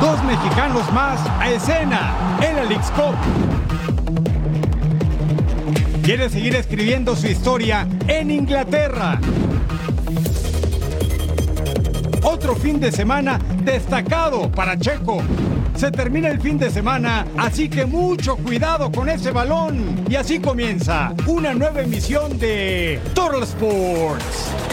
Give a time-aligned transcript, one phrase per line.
[0.00, 2.90] Dos mexicanos más a escena en la League's.
[6.02, 9.20] Quiere seguir escribiendo su historia en Inglaterra.
[12.22, 15.22] Otro fin de semana destacado para Checo.
[15.76, 20.04] Se termina el fin de semana, así que mucho cuidado con ese balón.
[20.08, 24.63] Y así comienza una nueva emisión de Total Sports.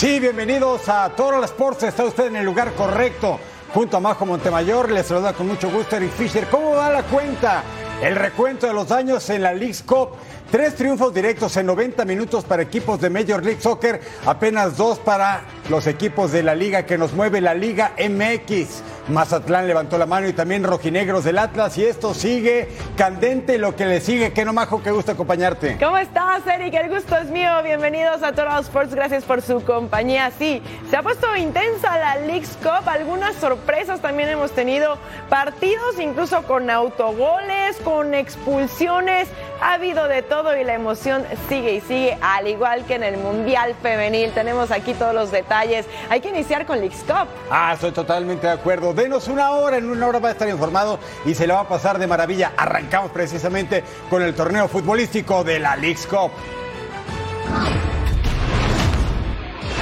[0.00, 1.82] Sí, bienvenidos a Total Sports.
[1.82, 3.38] Está usted en el lugar correcto.
[3.74, 6.46] Junto a Majo Montemayor, les saluda con mucho gusto Eric Fisher.
[6.46, 7.62] ¿Cómo va la cuenta?
[8.00, 10.12] El recuento de los daños en la League's Cup.
[10.50, 15.42] Tres triunfos directos en 90 minutos para equipos de Major League Soccer, apenas dos para
[15.68, 18.82] los equipos de la liga que nos mueve la Liga MX.
[19.10, 23.86] Mazatlán levantó la mano y también rojinegros del Atlas y esto sigue candente lo que
[23.86, 24.32] le sigue.
[24.32, 25.76] Qué no majo, qué gusto acompañarte.
[25.78, 26.74] ¿Cómo estás, Eric?
[26.74, 27.50] El gusto es mío.
[27.64, 28.94] Bienvenidos a Total Sports.
[28.94, 30.30] Gracias por su compañía.
[30.38, 32.88] Sí, se ha puesto intensa la League's Cup.
[32.88, 34.96] Algunas sorpresas también hemos tenido.
[35.28, 39.28] Partidos incluso con autogoles, con expulsiones.
[39.62, 43.18] Ha habido de todo y la emoción sigue y sigue, al igual que en el
[43.18, 44.30] Mundial Femenil.
[44.32, 45.86] Tenemos aquí todos los detalles.
[46.08, 47.28] Hay que iniciar con League's Cup.
[47.50, 48.94] Ah, estoy totalmente de acuerdo.
[49.00, 51.68] Denos una hora, en una hora va a estar informado y se le va a
[51.68, 52.52] pasar de maravilla.
[52.54, 56.30] Arrancamos precisamente con el torneo futbolístico de la League's Cup.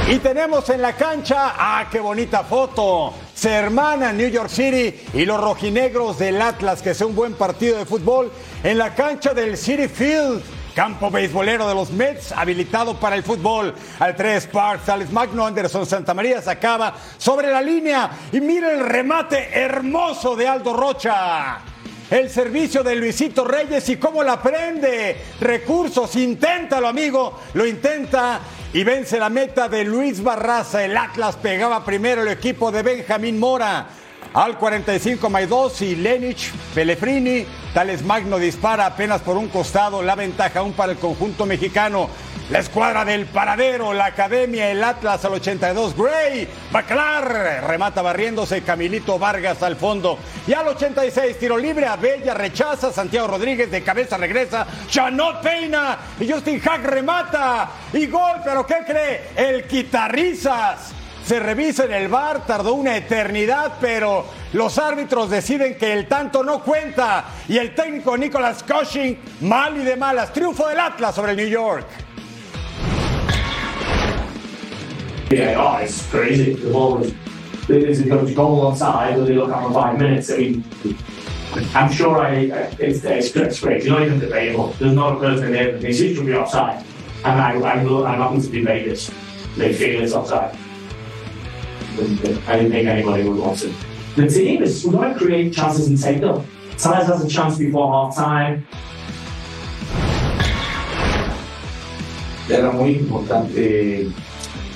[0.08, 3.12] Y tenemos en la cancha, ah, qué bonita foto.
[3.34, 7.77] Se hermanan New York City y los rojinegros del Atlas, que es un buen partido
[7.77, 8.30] de fútbol,
[8.62, 10.58] en la cancha del City Field.
[10.79, 13.75] Campo beisbolero de los Mets, habilitado para el fútbol.
[13.98, 18.08] Al 3 Parks, Alex Magno, Anderson Santamaría sacaba sobre la línea.
[18.30, 21.58] Y mira el remate hermoso de Aldo Rocha.
[22.08, 25.20] El servicio de Luisito Reyes y cómo la prende.
[25.41, 27.41] Recursos, inténtalo, amigo.
[27.55, 28.39] Lo intenta
[28.73, 30.85] y vence la meta de Luis Barraza.
[30.85, 33.89] El Atlas pegaba primero el equipo de Benjamín Mora.
[34.34, 37.46] Al 45 más 2 y Lenich Pelefrini.
[37.72, 40.02] Tales Magno dispara apenas por un costado.
[40.02, 42.08] La ventaja aún para el conjunto mexicano.
[42.50, 45.94] La escuadra del paradero, la academia, el Atlas al 82.
[45.94, 48.62] Gray, Baclar, remata barriéndose.
[48.62, 50.18] Camilito Vargas al fondo.
[50.46, 51.86] Y al 86, tiro libre.
[51.86, 52.92] Abella rechaza.
[52.92, 54.66] Santiago Rodríguez de cabeza regresa.
[54.89, 55.98] Chanot peina.
[56.20, 57.70] Y Justin Hack remata.
[57.92, 59.30] Y gol, pero ¿qué cree?
[59.36, 60.95] El Quitarrizas
[61.28, 64.24] se revisa en el bar, tardó una eternidad, pero
[64.55, 69.84] los árbitros deciden que el tanto no cuenta y el técnico Nicolas Cushing, mal y
[69.84, 71.84] de malas, triunfo del Atlas sobre el New York.
[75.28, 76.55] Yeah, oh, it's crazy.
[76.55, 77.12] The ball was,
[77.66, 80.30] there's a coach goal on side, they look after five minutes.
[80.30, 80.64] I mean,
[81.74, 83.83] I'm sure I, it's, it's, it's great.
[83.83, 84.74] It's not even debatable.
[84.78, 86.83] There's not a person there that thinks it should be offside.
[87.27, 89.10] And I, I, not going to debate this.
[89.58, 90.56] They feel it's offside.
[91.98, 93.73] I didn't think anybody would want it.
[94.14, 96.47] The team is, we want to create chances and take them.
[96.77, 98.67] Size has a chance before half time.
[102.48, 104.08] Era muy importante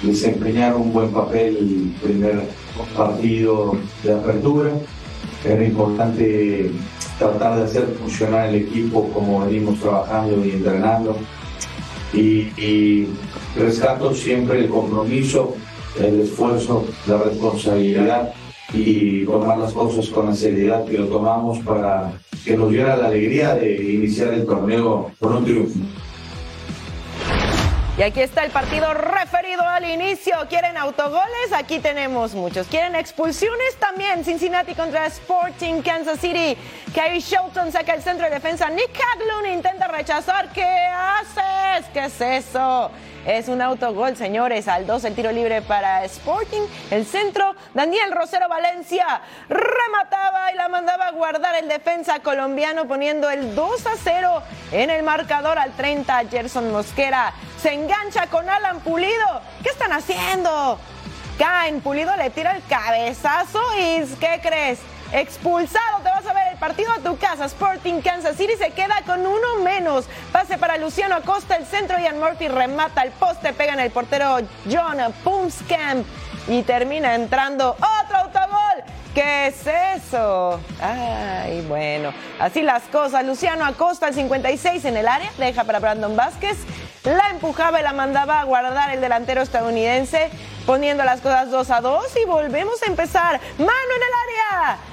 [0.03, 2.43] desempeñar un buen papel el primer
[2.97, 4.72] partido de apertura.
[5.44, 6.72] Era importante
[7.19, 11.16] tratar de hacer funcionar el equipo como venimos trabajando y entrenando.
[12.12, 13.09] Y, y
[13.56, 15.56] rescato siempre el compromiso
[15.98, 18.32] el esfuerzo, la responsabilidad
[18.72, 22.12] y tomar las cosas con la seriedad que lo tomamos para
[22.44, 25.78] que nos diera la alegría de iniciar el torneo con un triunfo.
[27.98, 30.34] Y aquí está el partido referido al inicio.
[30.48, 31.52] ¿Quieren autogoles?
[31.54, 32.66] Aquí tenemos muchos.
[32.66, 33.76] ¿Quieren expulsiones?
[33.78, 36.56] También Cincinnati contra Sporting Kansas City.
[36.94, 38.70] Kyrie Shelton saca el centro de defensa.
[38.70, 40.50] Nick Haglund intenta rechazar.
[40.55, 41.87] ¿Qué haces?
[41.93, 42.90] ¿Qué es eso?
[43.26, 44.66] Es un autogol, señores.
[44.66, 46.62] Al 2 el tiro libre para Sporting.
[46.90, 53.30] El centro, Daniel Rosero Valencia remataba y la mandaba a guardar el defensa colombiano poniendo
[53.30, 54.42] el 2 a 0
[54.72, 56.24] en el marcador al 30.
[56.30, 59.40] Gerson Mosquera se engancha con Alan Pulido.
[59.62, 60.80] ¿Qué están haciendo?
[61.38, 64.80] Caen, Pulido le tira el cabezazo y ¿qué crees?
[65.12, 65.98] expulsado.
[66.02, 67.47] Te vas a ver partido a tu casa.
[67.47, 70.05] Sporting Kansas City se queda con uno menos.
[70.31, 71.99] Pase para Luciano Acosta, el centro.
[71.99, 74.38] Ian Murphy remata el poste, pega en el portero
[74.70, 76.06] John Pumskamp
[76.47, 78.85] y termina entrando otro autogol.
[79.12, 80.61] ¿Qué es eso?
[80.81, 83.26] Ay, bueno, así las cosas.
[83.26, 86.58] Luciano Acosta, el 56 en el área, deja para Brandon Vázquez.
[87.03, 90.31] La empujaba y la mandaba a guardar el delantero estadounidense,
[90.65, 93.41] poniendo las cosas 2 a 2 y volvemos a empezar.
[93.58, 94.92] Mano en el área.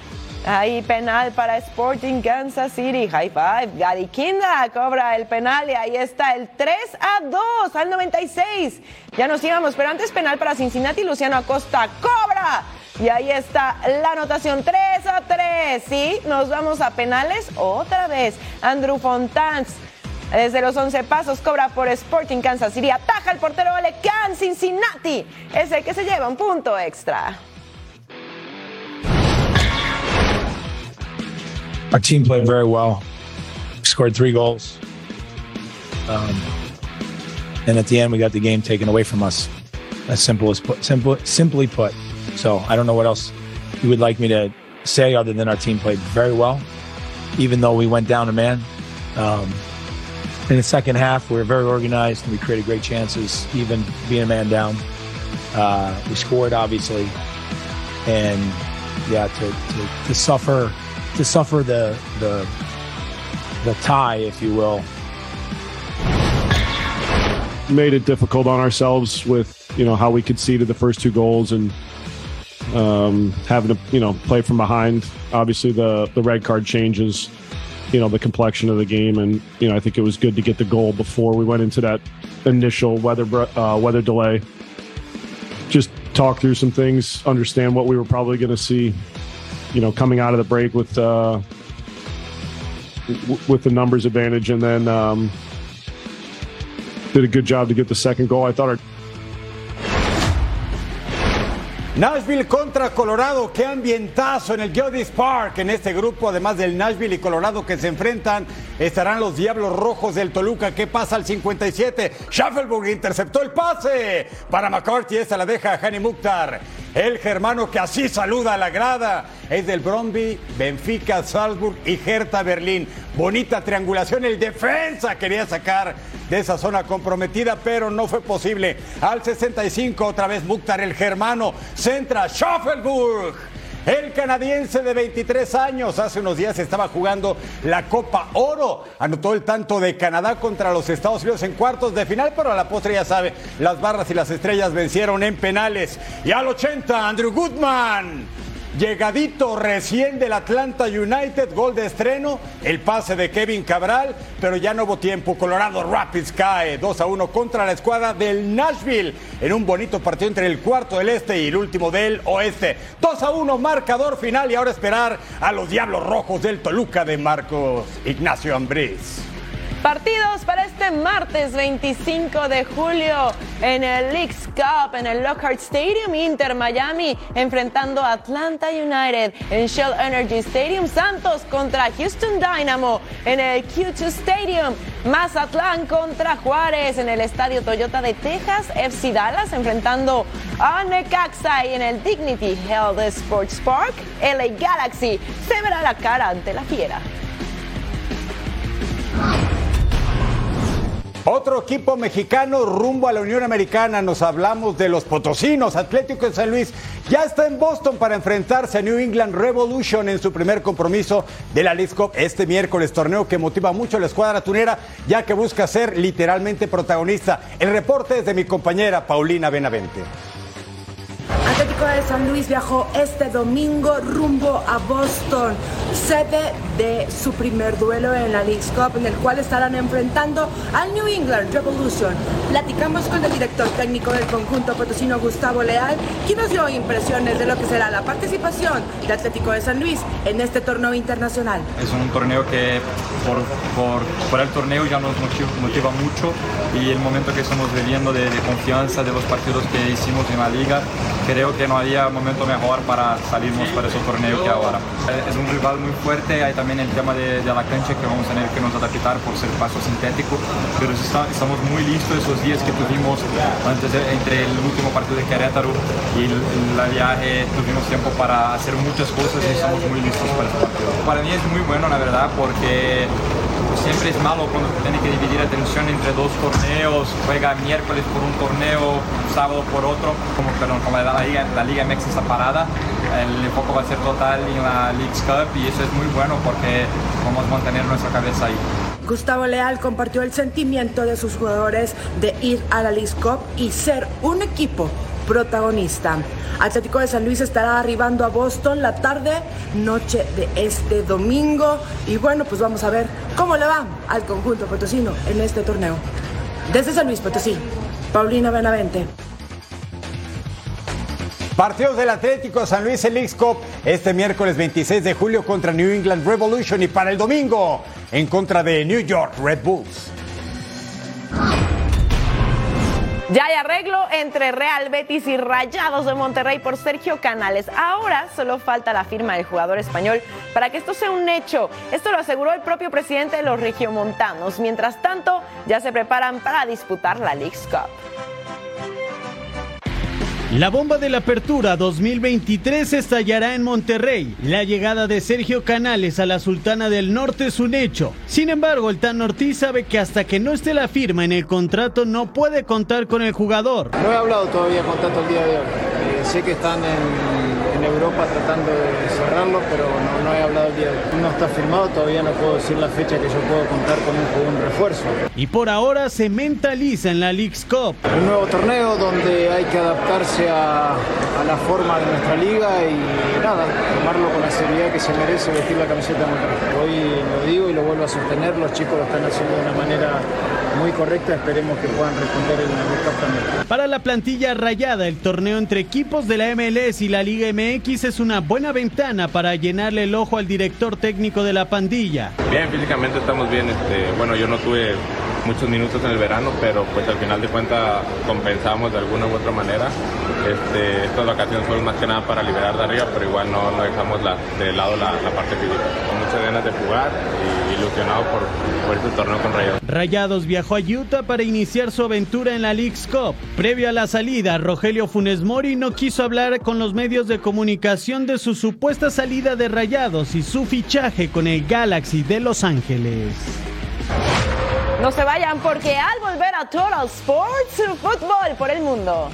[0.51, 3.07] Ahí penal para Sporting Kansas City.
[3.07, 3.69] High five.
[3.77, 8.81] Gary Kinda cobra el penal y ahí está el 3 a 2 al 96.
[9.15, 11.03] Ya nos íbamos, pero antes penal para Cincinnati.
[11.03, 12.63] Luciano Acosta cobra.
[12.99, 14.75] Y ahí está la anotación 3
[15.05, 15.83] a 3.
[15.87, 18.35] Sí, nos vamos a penales otra vez.
[18.63, 19.75] Andrew Fontans
[20.31, 22.89] desde los 11 pasos cobra por Sporting Kansas City.
[22.89, 23.69] Ataja el portero
[24.01, 25.27] Can Cincinnati.
[25.53, 27.37] Es el que se lleva un punto extra.
[31.91, 33.03] Our team played very well.
[33.83, 34.77] Scored three goals.
[36.07, 36.35] Um,
[37.67, 39.49] and at the end, we got the game taken away from us.
[40.07, 41.93] As simple as put, simple, simply put.
[42.35, 43.31] So I don't know what else
[43.81, 44.53] you would like me to
[44.83, 46.59] say other than our team played very well,
[47.37, 48.59] even though we went down a man.
[49.15, 49.51] Um,
[50.49, 54.23] in the second half, we were very organized and we created great chances, even being
[54.23, 54.75] a man down.
[55.53, 57.07] Uh, we scored, obviously.
[58.07, 58.41] And
[59.11, 60.73] yeah, to, to, to suffer
[61.19, 62.47] to suffer the the
[63.65, 64.81] the tie, if you will.
[67.69, 71.51] Made it difficult on ourselves with you know how we conceded the first two goals
[71.51, 71.73] and
[72.73, 75.05] um, having to you know play from behind.
[75.33, 77.29] Obviously, the the red card changes
[77.91, 80.37] you know the complexion of the game, and you know I think it was good
[80.37, 81.99] to get the goal before we went into that
[82.45, 83.25] initial weather
[83.59, 84.41] uh, weather delay.
[85.67, 88.95] Just talk through some things, understand what we were probably going to see
[89.73, 91.41] you know, coming out of the break with uh,
[93.47, 95.31] with the numbers advantage, and then um,
[97.13, 98.45] did a good job to get the second goal.
[98.45, 98.79] I thought our
[101.99, 105.57] Nashville contra Colorado, qué ambientazo en el Geodis Park.
[105.57, 108.47] En este grupo, además del Nashville y Colorado que se enfrentan,
[108.79, 110.73] estarán los Diablos Rojos del Toluca.
[110.73, 112.13] ¿Qué pasa al 57?
[112.29, 115.17] Schaffelburg interceptó el pase para McCarthy.
[115.17, 116.61] Esta la deja Hani Mukhtar.
[116.95, 122.43] El germano que así saluda a la grada es del Bromby, Benfica, Salzburg y Hertha
[122.43, 122.87] Berlín.
[123.15, 124.23] Bonita triangulación.
[124.25, 125.95] El defensa quería sacar
[126.29, 128.77] de esa zona comprometida, pero no fue posible.
[129.01, 133.35] Al 65, otra vez Mukhtar, el germano, centra Schaffelburg.
[133.85, 138.83] El canadiense de 23 años hace unos días estaba jugando la Copa Oro.
[138.99, 142.55] Anotó el tanto de Canadá contra los Estados Unidos en cuartos de final, pero a
[142.55, 145.97] la postre ya sabe, las barras y las estrellas vencieron en penales.
[146.23, 148.27] Y al 80, Andrew Goodman
[148.77, 154.75] Llegadito recién del Atlanta United, gol de estreno, el pase de Kevin Cabral, pero ya
[154.75, 155.35] no hubo tiempo.
[155.35, 160.27] Colorado Rapids cae 2 a 1 contra la escuadra del Nashville en un bonito partido
[160.27, 162.77] entre el cuarto del este y el último del oeste.
[163.01, 167.17] 2 a 1, marcador final y ahora esperar a los Diablos Rojos del Toluca de
[167.17, 169.28] Marcos Ignacio Ambriz.
[169.83, 173.31] Partidos para este martes 25 de julio
[173.61, 179.67] en el Leagues Cup, en el Lockhart Stadium, Inter Miami enfrentando a Atlanta United en
[179.67, 187.07] Shell Energy Stadium, Santos contra Houston Dynamo en el Q2 Stadium, Mazatlán contra Juárez en
[187.07, 190.25] el Estadio Toyota de Texas, FC Dallas enfrentando
[190.59, 195.17] a Necaxa y en el Dignity Health Sports Park, LA Galaxy
[195.47, 196.99] se verá la cara ante la fiera.
[201.31, 204.01] Otro equipo mexicano rumbo a la Unión Americana.
[204.01, 205.75] Nos hablamos de los potosinos.
[205.75, 206.73] Atlético de San Luis
[207.07, 211.61] ya está en Boston para enfrentarse a New England Revolution en su primer compromiso de
[211.61, 212.91] la League este miércoles.
[212.91, 217.41] Torneo que motiva mucho a la escuadra tunera ya que busca ser literalmente protagonista.
[217.59, 220.01] El reporte es de mi compañera Paulina Benavente.
[221.79, 225.55] Atlético de San Luis viajó este domingo rumbo a Boston,
[225.93, 230.93] sede de su primer duelo en la League Cup, en el cual estarán enfrentando al
[230.93, 232.13] New England Revolution.
[232.49, 235.95] Platicamos con el director técnico del conjunto potosino Gustavo Leal,
[236.27, 240.01] quien nos dio impresiones de lo que será la participación de Atlético de San Luis
[240.25, 241.61] en este torneo internacional.
[241.81, 242.81] Es un torneo que
[243.25, 243.37] por,
[243.75, 246.33] por, por el torneo ya nos motiva, motiva, mucho
[246.77, 250.39] y el momento que estamos viviendo de, de confianza de los partidos que hicimos en
[250.39, 250.81] la liga,
[251.25, 254.79] creo que no había momento mejor para salirnos para ese torneo que ahora.
[255.29, 258.25] Es un rival muy fuerte, hay también el tema de, de la cancha que vamos
[258.25, 260.37] a tener que nos adaptar por ser paso sintético,
[260.79, 263.21] pero está, estamos muy listos esos días que tuvimos
[263.69, 265.69] antes de, entre el último partido de Querétaro
[266.17, 270.49] y el, el, viaje, tuvimos tiempo para hacer muchas cosas y estamos muy listos para
[270.49, 270.89] este partido.
[271.05, 273.05] Para mí es muy bueno, la verdad, porque
[273.83, 278.33] siempre es malo cuando tiene que dividir atención entre dos torneos, juega miércoles por un
[278.39, 278.99] torneo,
[279.33, 282.67] sábado por otro, como, perdón, como la Liga, la Liga MX está parada,
[283.19, 286.35] el enfoque va a ser total en la Leagues Cup y eso es muy bueno
[286.43, 286.85] porque
[287.25, 288.55] vamos a mantener nuestra cabeza ahí.
[289.07, 293.71] Gustavo Leal compartió el sentimiento de sus jugadores de ir a la Leagues Cup y
[293.71, 294.89] ser un equipo
[295.29, 296.17] protagonista.
[296.59, 299.31] Atlético de San Luis estará arribando a Boston la tarde,
[299.75, 301.77] noche de este domingo.
[302.07, 303.05] Y bueno, pues vamos a ver
[303.37, 305.95] cómo le va al conjunto potosino en este torneo.
[306.73, 307.55] Desde San Luis Potosí,
[308.11, 309.05] Paulina Benavente.
[311.55, 316.25] Partidos del Atlético San Luis el Cup este miércoles 26 de julio contra New England
[316.25, 320.18] Revolution y para el domingo en contra de New York Red Bulls.
[323.31, 327.69] Ya hay arreglo entre Real Betis y Rayados de Monterrey por Sergio Canales.
[327.77, 330.19] Ahora solo falta la firma del jugador español
[330.51, 331.69] para que esto sea un hecho.
[331.91, 334.59] Esto lo aseguró el propio presidente de los regiomontanos.
[334.59, 337.87] Mientras tanto, ya se preparan para disputar la League's Cup.
[340.53, 344.35] La bomba de la apertura 2023 estallará en Monterrey.
[344.41, 348.13] La llegada de Sergio Canales a la Sultana del Norte es un hecho.
[348.25, 351.45] Sin embargo, el Tan Ortiz sabe que hasta que no esté la firma en el
[351.45, 353.91] contrato no puede contar con el jugador.
[353.93, 355.65] No he hablado todavía con tanto el día de hoy.
[355.65, 357.48] Eh, sé que están en,
[357.89, 359.85] Europa tratando de cerrarlo, pero
[360.23, 361.21] no, he hablado el día de hoy.
[361.21, 364.55] No está firmado, todavía no puedo decir la fecha que yo puedo contar con un,
[364.55, 365.03] un refuerzo.
[365.35, 367.95] Y por ahora se mentaliza en la League's Cup.
[368.17, 370.95] Un nuevo torneo donde hay que adaptarse a,
[371.45, 373.65] la forma de nuestra liga y nada,
[373.97, 376.25] tomarlo con la seriedad que se merece vestir la camiseta.
[376.83, 379.71] Hoy lo digo y lo vuelvo a sostener, los chicos lo están haciendo de una
[379.71, 380.19] manera
[380.77, 383.67] muy correcta, esperemos que puedan responder en el Cup también.
[383.67, 388.03] Para la plantilla rayada, el torneo entre equipos de la MLS y la Liga MX
[388.03, 392.31] es una buena ventana para llenarle el ojo al director técnico de la pandilla.
[392.49, 394.95] Bien, físicamente estamos bien, este, bueno, yo no tuve
[395.45, 399.33] muchos minutos en el verano, pero pues al final de cuentas compensamos de alguna u
[399.33, 399.87] otra manera.
[400.47, 403.83] Este, estas vacaciones fueron más que nada para liberar de arriba, pero igual no, no
[403.83, 405.83] dejamos la, de lado la, parte física.
[406.07, 407.11] Con muchas ganas de jugar
[407.43, 408.41] y ilusionado por,
[408.87, 409.79] por este torneo con Rayados.
[409.87, 413.35] Rayados viajó a Utah para iniciar su aventura en la League's Cup.
[413.55, 418.25] Previo a la salida, Rogelio Funes Mori no quiso hablar con los medios de comunicación
[418.25, 423.33] de su supuesta salida de Rayados y su fichaje con el Galaxy de Los Ángeles.
[425.01, 429.29] No se vayan porque al volver a Total Sports, fútbol por el mundo.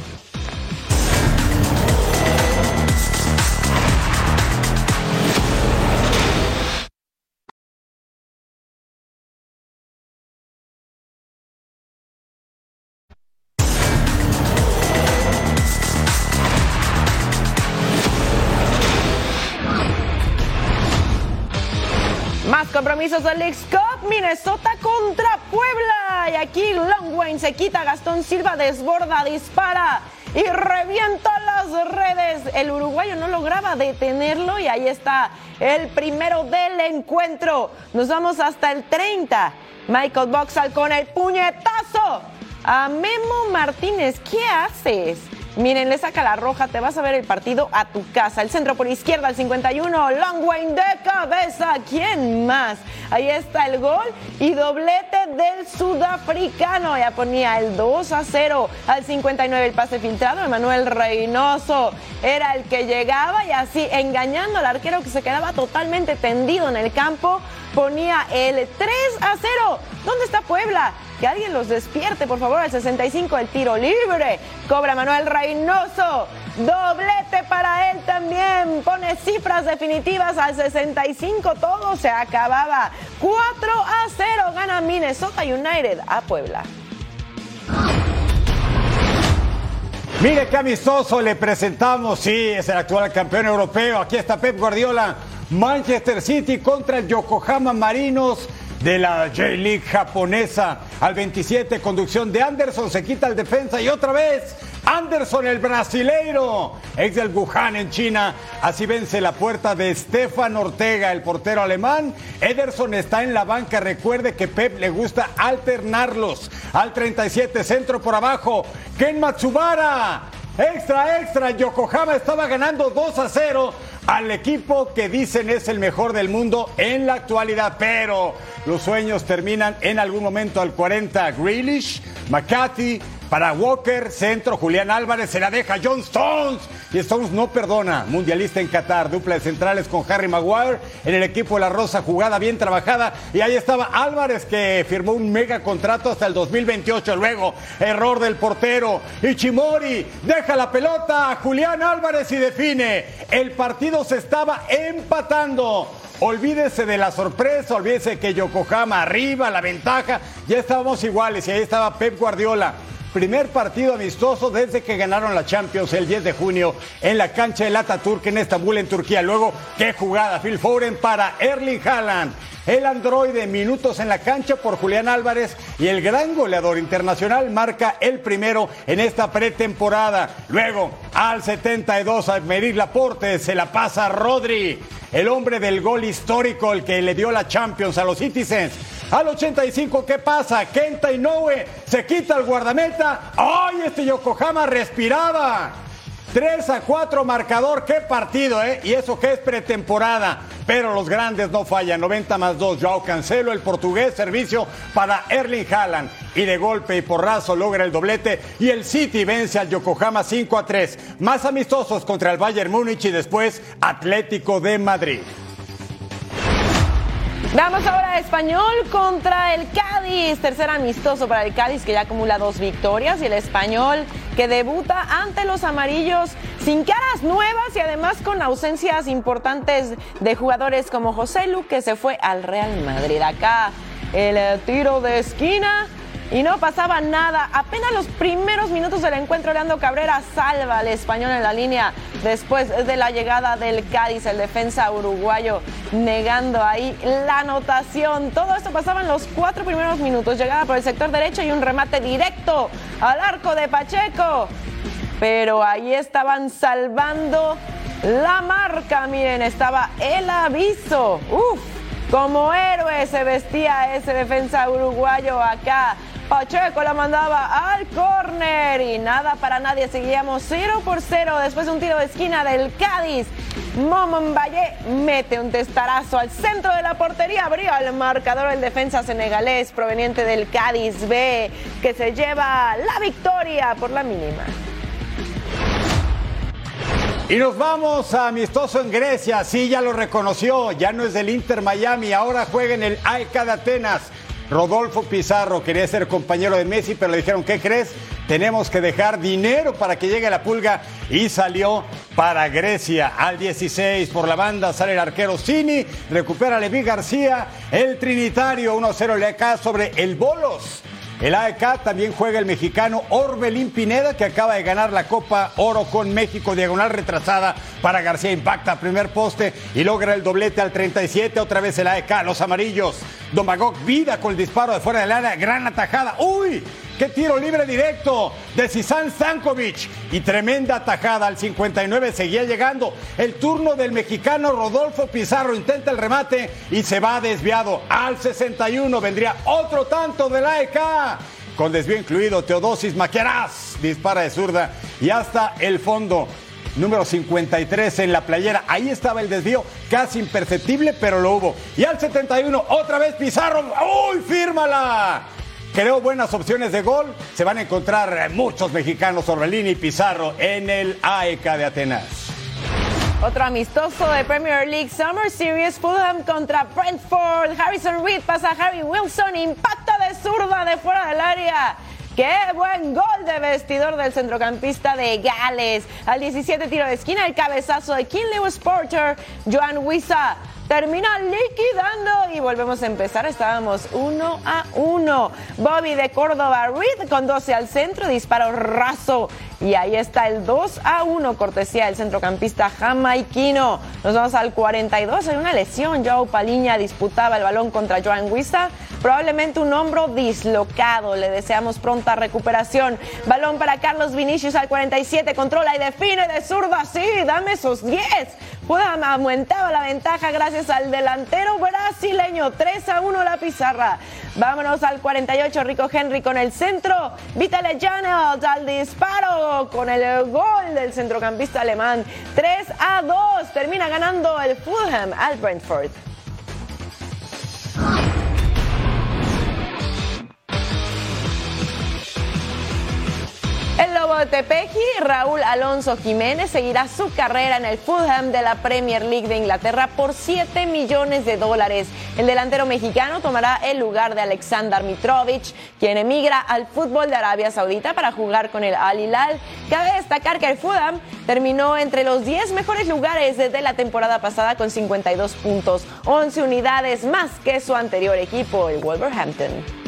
[22.74, 23.41] Compromisos del
[24.09, 26.29] Minnesota contra Puebla.
[26.31, 30.01] Y aquí Longwayne se quita, Gastón Silva desborda, dispara
[30.33, 32.53] y revienta las redes.
[32.53, 37.71] El uruguayo no lograba detenerlo y ahí está el primero del encuentro.
[37.93, 39.53] Nos vamos hasta el 30.
[39.88, 42.21] Michael Boxall con el puñetazo
[42.63, 44.19] a Memo Martínez.
[44.19, 45.19] ¿Qué haces?
[45.57, 48.41] Miren, le saca la roja, te vas a ver el partido a tu casa.
[48.41, 51.75] El centro por izquierda, el 51, Longwayne de cabeza.
[51.89, 52.77] ¿Quién más?
[53.09, 54.05] Ahí está el gol
[54.41, 56.97] y doblete del sudafricano.
[56.97, 60.43] Ya ponía el 2 a 0 al 59 el pase filtrado.
[60.43, 66.17] Emanuel Reynoso era el que llegaba y así engañando al arquero que se quedaba totalmente
[66.17, 67.39] tendido en el campo.
[67.74, 68.89] Ponía el 3
[69.21, 69.79] a 0.
[70.03, 70.91] ¿Dónde está Puebla?
[71.25, 74.39] Que alguien los despierte, por favor, al 65 el tiro libre.
[74.70, 76.27] Cobra Manuel Reynoso.
[76.55, 78.84] Doblete para él también.
[78.84, 81.55] Pone cifras definitivas al 65.
[81.55, 82.91] Todo se acababa.
[83.20, 83.39] 4
[83.74, 86.62] a 0 gana Minnesota United a Puebla.
[90.22, 92.20] Mire qué amistoso le presentamos.
[92.20, 93.98] Sí, es el actual campeón europeo.
[93.98, 95.15] Aquí está Pep Guardiola.
[95.50, 98.48] Manchester City contra el Yokohama Marinos
[98.82, 100.79] de la J-League japonesa.
[101.00, 104.55] Al 27, conducción de Anderson, se quita el defensa y otra vez
[104.86, 108.36] Anderson, el brasileiro, ex del Wuhan en China.
[108.62, 112.13] Así vence la puerta de Stefan Ortega, el portero alemán.
[112.39, 113.79] Ederson está en la banca.
[113.79, 116.51] Recuerde que Pep le gusta alternarlos.
[116.74, 118.63] Al 37, centro por abajo.
[118.98, 120.24] Ken Matsubara.
[120.57, 121.51] Extra, extra.
[121.51, 123.74] Yokohama estaba ganando 2 a 0
[124.07, 128.35] al equipo que dicen es el mejor del mundo en la actualidad, pero
[128.65, 131.31] los sueños terminan en algún momento al 40.
[131.31, 136.62] Grealish, McCarthy, para Walker, centro, Julián Álvarez, se la deja John Stones.
[136.94, 138.05] Y Stones no perdona.
[138.08, 140.79] Mundialista en Qatar, dupla de centrales con Harry Maguire.
[141.03, 143.13] En el equipo de la Rosa, jugada bien trabajada.
[143.34, 147.15] Y ahí estaba Álvarez que firmó un mega contrato hasta el 2028.
[147.15, 149.01] Luego, error del portero.
[149.22, 153.05] Ichimori deja la pelota a Julián Álvarez y define.
[153.32, 155.91] El partido se estaba empatando.
[156.22, 160.22] Olvídese de la sorpresa, olvídese que Yokohama arriba, la ventaja.
[160.48, 162.74] Ya estábamos iguales y ahí estaba Pep Guardiola
[163.15, 167.63] primer partido amistoso desde que ganaron la Champions el 10 de junio en la cancha
[167.63, 169.22] del Ataturk en Estambul, en Turquía.
[169.22, 172.34] Luego, qué jugada, Phil Foden para Erling Haaland.
[172.67, 177.95] El androide, minutos en la cancha por Julián Álvarez y el gran goleador internacional marca
[178.01, 180.36] el primero en esta pretemporada.
[180.50, 184.77] Luego, al 72, a Merir Laporte se la pasa Rodri,
[185.13, 188.74] el hombre del gol histórico, el que le dio la Champions a los Citizens.
[189.12, 190.65] Al 85, ¿qué pasa?
[190.65, 193.31] Kenta Inoue se quita el guardameta.
[193.38, 195.71] ¡Ay, este Yokohama respiraba!
[196.33, 198.81] 3 a 4 marcador, qué partido, ¿eh?
[198.83, 200.41] Y eso que es pretemporada.
[200.67, 202.01] Pero los grandes no fallan.
[202.01, 206.09] 90 más 2, Joao Cancelo, el portugués, servicio para Erling Haaland.
[206.35, 208.41] Y de golpe y porrazo logra el doblete.
[208.59, 211.00] Y el City vence al Yokohama 5 a 3.
[211.19, 215.21] Más amistosos contra el Bayern Múnich y después Atlético de Madrid.
[217.55, 220.41] Vamos ahora a Español contra el Cádiz.
[220.41, 224.03] Tercer amistoso para el Cádiz que ya acumula dos victorias y el Español
[224.35, 226.31] que debuta ante los amarillos
[226.65, 231.95] sin caras nuevas y además con ausencias importantes de jugadores como José Lu que se
[231.95, 233.21] fue al Real Madrid.
[233.21, 233.71] Acá
[234.12, 235.88] el eh, tiro de esquina
[236.32, 237.50] y no pasaba nada.
[237.53, 242.70] Apenas los primeros minutos del encuentro, Leandro Cabrera salva al español en la línea después
[242.70, 248.32] de la llegada del Cádiz, el defensa uruguayo, negando ahí la anotación.
[248.32, 250.38] Todo esto pasaba en los cuatro primeros minutos.
[250.38, 252.70] Llegada por el sector derecho y un remate directo
[253.01, 254.48] al arco de Pacheco.
[255.20, 257.58] Pero ahí estaban salvando
[258.03, 259.08] la marca.
[259.08, 261.22] Miren, estaba el aviso.
[261.32, 261.62] Uf,
[262.12, 265.96] como héroe se vestía ese defensa uruguayo acá
[266.29, 269.88] Pacheco la mandaba al córner y nada para nadie.
[269.88, 273.27] Seguíamos 0 por 0 después de un tiro de esquina del Cádiz.
[273.77, 277.46] Momon Valle mete un testarazo al centro de la portería.
[277.46, 281.51] Abrió el marcador el defensa senegalés proveniente del Cádiz B
[281.82, 284.46] que se lleva la victoria por la mínima.
[287.29, 289.44] Y nos vamos a amistoso en Grecia.
[289.44, 290.72] Sí, ya lo reconoció.
[290.72, 292.14] Ya no es del Inter Miami.
[292.14, 294.01] Ahora juega en el AEK de Atenas.
[294.50, 297.92] Rodolfo Pizarro quería ser compañero de Messi, pero le dijeron, ¿qué crees?
[298.27, 301.84] Tenemos que dejar dinero para que llegue la pulga y salió
[302.16, 308.00] para Grecia al 16 por la banda sale el arquero Cini, recupera Levi García, el
[308.00, 310.81] Trinitario 1-0 le acá sobre el Bolos.
[311.21, 315.85] El AEK también juega el mexicano Orbelín Pineda, que acaba de ganar la Copa Oro
[315.85, 318.33] con México, diagonal retrasada para García.
[318.33, 321.39] Impacta primer poste y logra el doblete al 37.
[321.39, 322.97] Otra vez el AEK, los amarillos.
[323.31, 326.15] Domagog vida con el disparo de fuera del área, gran atajada.
[326.19, 326.61] ¡Uy!
[326.98, 329.90] ¡Qué tiro libre directo de Sisan Stankovic!
[330.14, 332.94] Y tremenda atajada al 59, seguía llegando.
[333.18, 337.81] El turno del mexicano Rodolfo Pizarro intenta el remate y se va desviado.
[337.90, 340.79] Al 61 vendría otro tanto del AEK.
[341.58, 346.29] Con desvío incluido, Teodosis Maqueras dispara de zurda y hasta el fondo.
[346.77, 348.64] Número 53 en la playera.
[348.68, 351.55] Ahí estaba el desvío, casi imperceptible, pero lo hubo.
[351.75, 353.62] Y al 71, otra vez Pizarro.
[354.10, 355.34] ¡Uy, fírmala!
[355.75, 357.14] Creó buenas opciones de gol.
[357.33, 362.27] Se van a encontrar muchos mexicanos, Orbelín y Pizarro, en el AEK de Atenas.
[363.22, 367.59] Otro amistoso de Premier League Summer Series, Fulham contra Brentford.
[367.59, 371.75] Harrison Reed pasa a Harry Wilson, impacta de zurda de fuera del área.
[372.16, 375.83] ¡Qué buen gol de vestidor del centrocampista de Gales!
[376.05, 382.33] Al 17 tiro de esquina, el cabezazo de King Lewis Porter, Joan Wissa termina liquidando
[382.33, 383.25] y volvemos a empezar.
[383.25, 385.31] Estábamos uno a uno.
[385.57, 389.29] Bobby de Córdoba, Reed con 12 al centro, disparo raso.
[389.61, 393.79] Y ahí está el 2 a 1, cortesía del centrocampista jamaiquino.
[394.03, 396.05] Nos vamos al 42, hay una lesión.
[396.05, 398.69] Joe Paliña disputaba el balón contra Joan Huiza.
[399.01, 401.15] Probablemente un hombro dislocado.
[401.15, 402.99] Le deseamos pronta recuperación.
[403.27, 405.33] Balón para Carlos Vinicius al 47.
[405.35, 406.83] Controla y define de zurda.
[406.85, 408.01] Sí, dame esos 10.
[408.67, 412.51] Fulham aumentaba la ventaja gracias al delantero brasileño.
[412.51, 413.99] 3 a 1 la pizarra.
[414.37, 415.63] Vámonos al 48.
[415.63, 417.11] Rico Henry con el centro.
[417.35, 422.03] Vitale Janet al disparo con el gol del centrocampista alemán.
[422.33, 423.53] 3 a 2.
[423.53, 426.14] Termina ganando el Fulham al Brentford.
[434.17, 439.27] De Tepeji, Raúl Alonso Jiménez, seguirá su carrera en el Fulham de la Premier League
[439.27, 441.89] de Inglaterra por 7 millones de dólares.
[442.17, 445.43] El delantero mexicano tomará el lugar de Alexander Mitrovic,
[445.79, 449.37] quien emigra al fútbol de Arabia Saudita para jugar con el Al Hilal.
[449.69, 454.55] Cabe destacar que el Fulham terminó entre los 10 mejores lugares desde la temporada pasada
[454.55, 459.84] con 52 puntos, 11 unidades más que su anterior equipo, el Wolverhampton.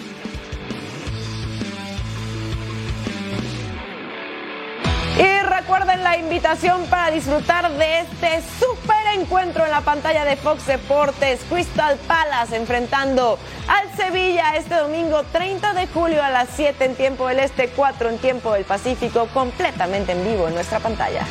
[5.47, 11.39] Recuerden la invitación para disfrutar de este super encuentro en la pantalla de Fox Deportes.
[11.49, 17.29] Crystal Palace enfrentando al Sevilla este domingo 30 de julio a las 7 en tiempo
[17.29, 21.25] del Este, 4 en tiempo del Pacífico, completamente en vivo en nuestra pantalla.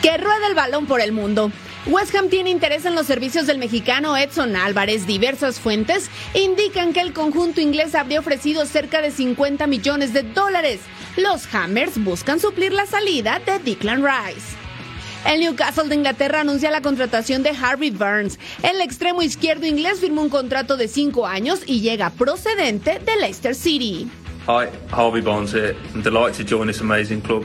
[0.00, 1.50] Que rueda el balón por el mundo.
[1.86, 5.06] West Ham tiene interés en los servicios del mexicano Edson Álvarez.
[5.06, 10.80] Diversas fuentes indican que el conjunto inglés habría ofrecido cerca de 50 millones de dólares.
[11.18, 14.56] Los Hammers buscan suplir la salida de Declan Rice.
[15.26, 18.38] El Newcastle de Inglaterra anuncia la contratación de Harvey Burns.
[18.62, 23.54] El extremo izquierdo inglés firmó un contrato de cinco años y llega procedente de Leicester
[23.54, 24.08] City.
[24.46, 25.54] Hi, Harvey Barnes.
[25.54, 27.44] I'm delighted to join this amazing club.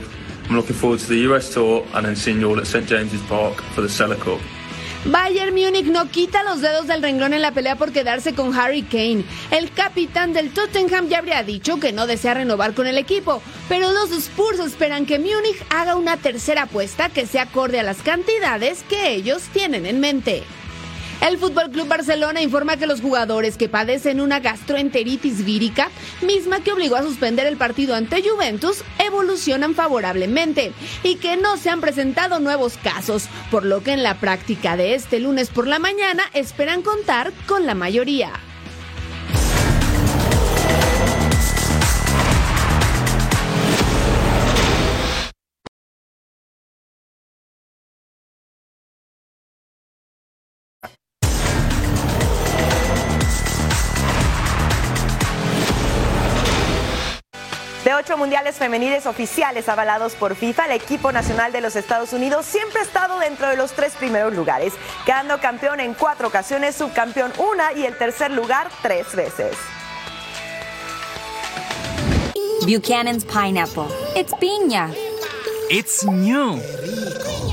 [0.49, 3.21] I'm looking forward to the US tour and then seeing you all at St James's
[3.27, 4.39] Park for the Cellar Cup.
[5.05, 8.81] Bayern Múnich no quita los dedos del renglón en la pelea por quedarse con Harry
[8.81, 9.23] Kane.
[9.51, 13.93] El capitán del Tottenham ya habría dicho que no desea renovar con el equipo, pero
[13.93, 18.83] los Spurs esperan que Múnich haga una tercera apuesta que sea acorde a las cantidades
[18.89, 20.43] que ellos tienen en mente.
[21.21, 25.89] El Fútbol Club Barcelona informa que los jugadores que padecen una gastroenteritis vírica,
[26.21, 30.71] misma que obligó a suspender el partido ante Juventus, evolucionan favorablemente
[31.03, 34.95] y que no se han presentado nuevos casos, por lo que en la práctica de
[34.95, 38.31] este lunes por la mañana esperan contar con la mayoría.
[57.99, 62.79] Ocho mundiales femeniles oficiales avalados por FIFA, el equipo nacional de los Estados Unidos siempre
[62.79, 64.73] ha estado dentro de los tres primeros lugares,
[65.05, 69.57] quedando campeón en cuatro ocasiones, subcampeón una y el tercer lugar tres veces.
[72.65, 73.87] Buchanan's pineapple.
[74.15, 74.93] It's piña.
[75.69, 76.59] It's new.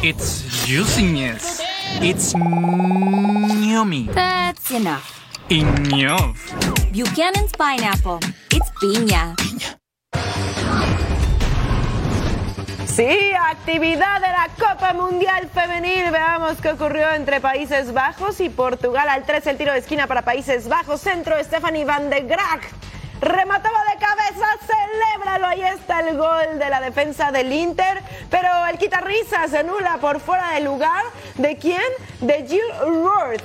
[0.02, 1.60] It's juiciness.
[2.00, 4.08] It's yummy.
[4.12, 5.12] That's enough.
[5.50, 6.36] Enough.
[6.92, 8.20] Buchanan's pineapple.
[8.50, 9.34] It's piña.
[12.96, 16.10] Sí, actividad de la Copa Mundial Femenil.
[16.10, 19.06] Veamos qué ocurrió entre Países Bajos y Portugal.
[19.10, 21.02] Al 3 el tiro de esquina para Países Bajos.
[21.02, 22.62] Centro Stephanie Van de Graag.
[23.20, 25.46] Remataba de cabeza, celébralo.
[25.46, 28.00] Ahí está el gol de la defensa del Inter.
[28.30, 31.04] Pero el quitarrisa se anula por fuera del lugar.
[31.34, 31.82] ¿De quién?
[32.22, 33.42] De Jill Roord.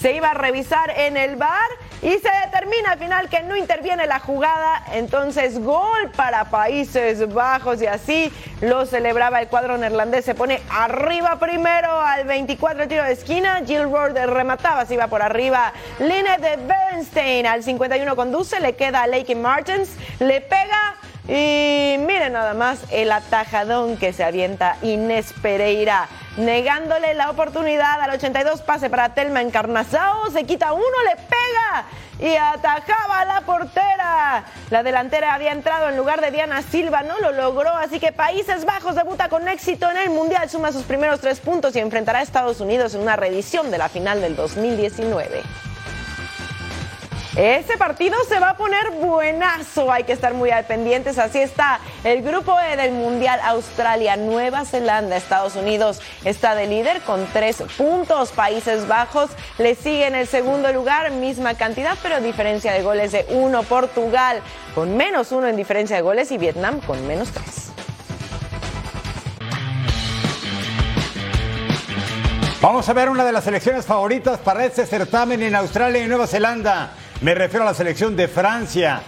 [0.00, 1.68] Se iba a revisar en el bar
[2.02, 4.82] y se determina al final que no interviene la jugada.
[4.92, 10.24] Entonces, gol para Países Bajos y así lo celebraba el cuadro neerlandés.
[10.24, 13.62] Se pone arriba primero al 24 tiro de esquina.
[13.66, 15.72] Jill Roord remataba, se iba por arriba.
[15.98, 20.96] Lynette de Bernstein al 51 conduce, le queda a Lakey Martins, le pega.
[21.28, 28.10] Y miren nada más el atajadón que se avienta Inés Pereira negándole la oportunidad al
[28.10, 31.84] 82 pase para Telma Encarnazao, se quita uno, le pega
[32.20, 34.44] y atajaba a la portera.
[34.70, 38.64] La delantera había entrado en lugar de Diana Silva, no lo logró, así que Países
[38.64, 42.22] Bajos debuta con éxito en el Mundial, suma sus primeros tres puntos y enfrentará a
[42.22, 45.42] Estados Unidos en una reedición de la final del 2019.
[47.38, 51.18] Ese partido se va a poner buenazo, hay que estar muy al pendientes.
[51.18, 57.00] Así está el grupo E del Mundial Australia, Nueva Zelanda, Estados Unidos está de líder
[57.02, 58.32] con tres puntos.
[58.32, 63.24] Países Bajos le sigue en el segundo lugar, misma cantidad, pero diferencia de goles de
[63.30, 63.62] uno.
[63.62, 64.42] Portugal
[64.74, 67.70] con menos uno en diferencia de goles y Vietnam con menos tres.
[72.60, 76.26] Vamos a ver una de las selecciones favoritas para este certamen en Australia y Nueva
[76.26, 76.90] Zelanda.
[77.20, 79.00] Me refiero a la selección de Francia,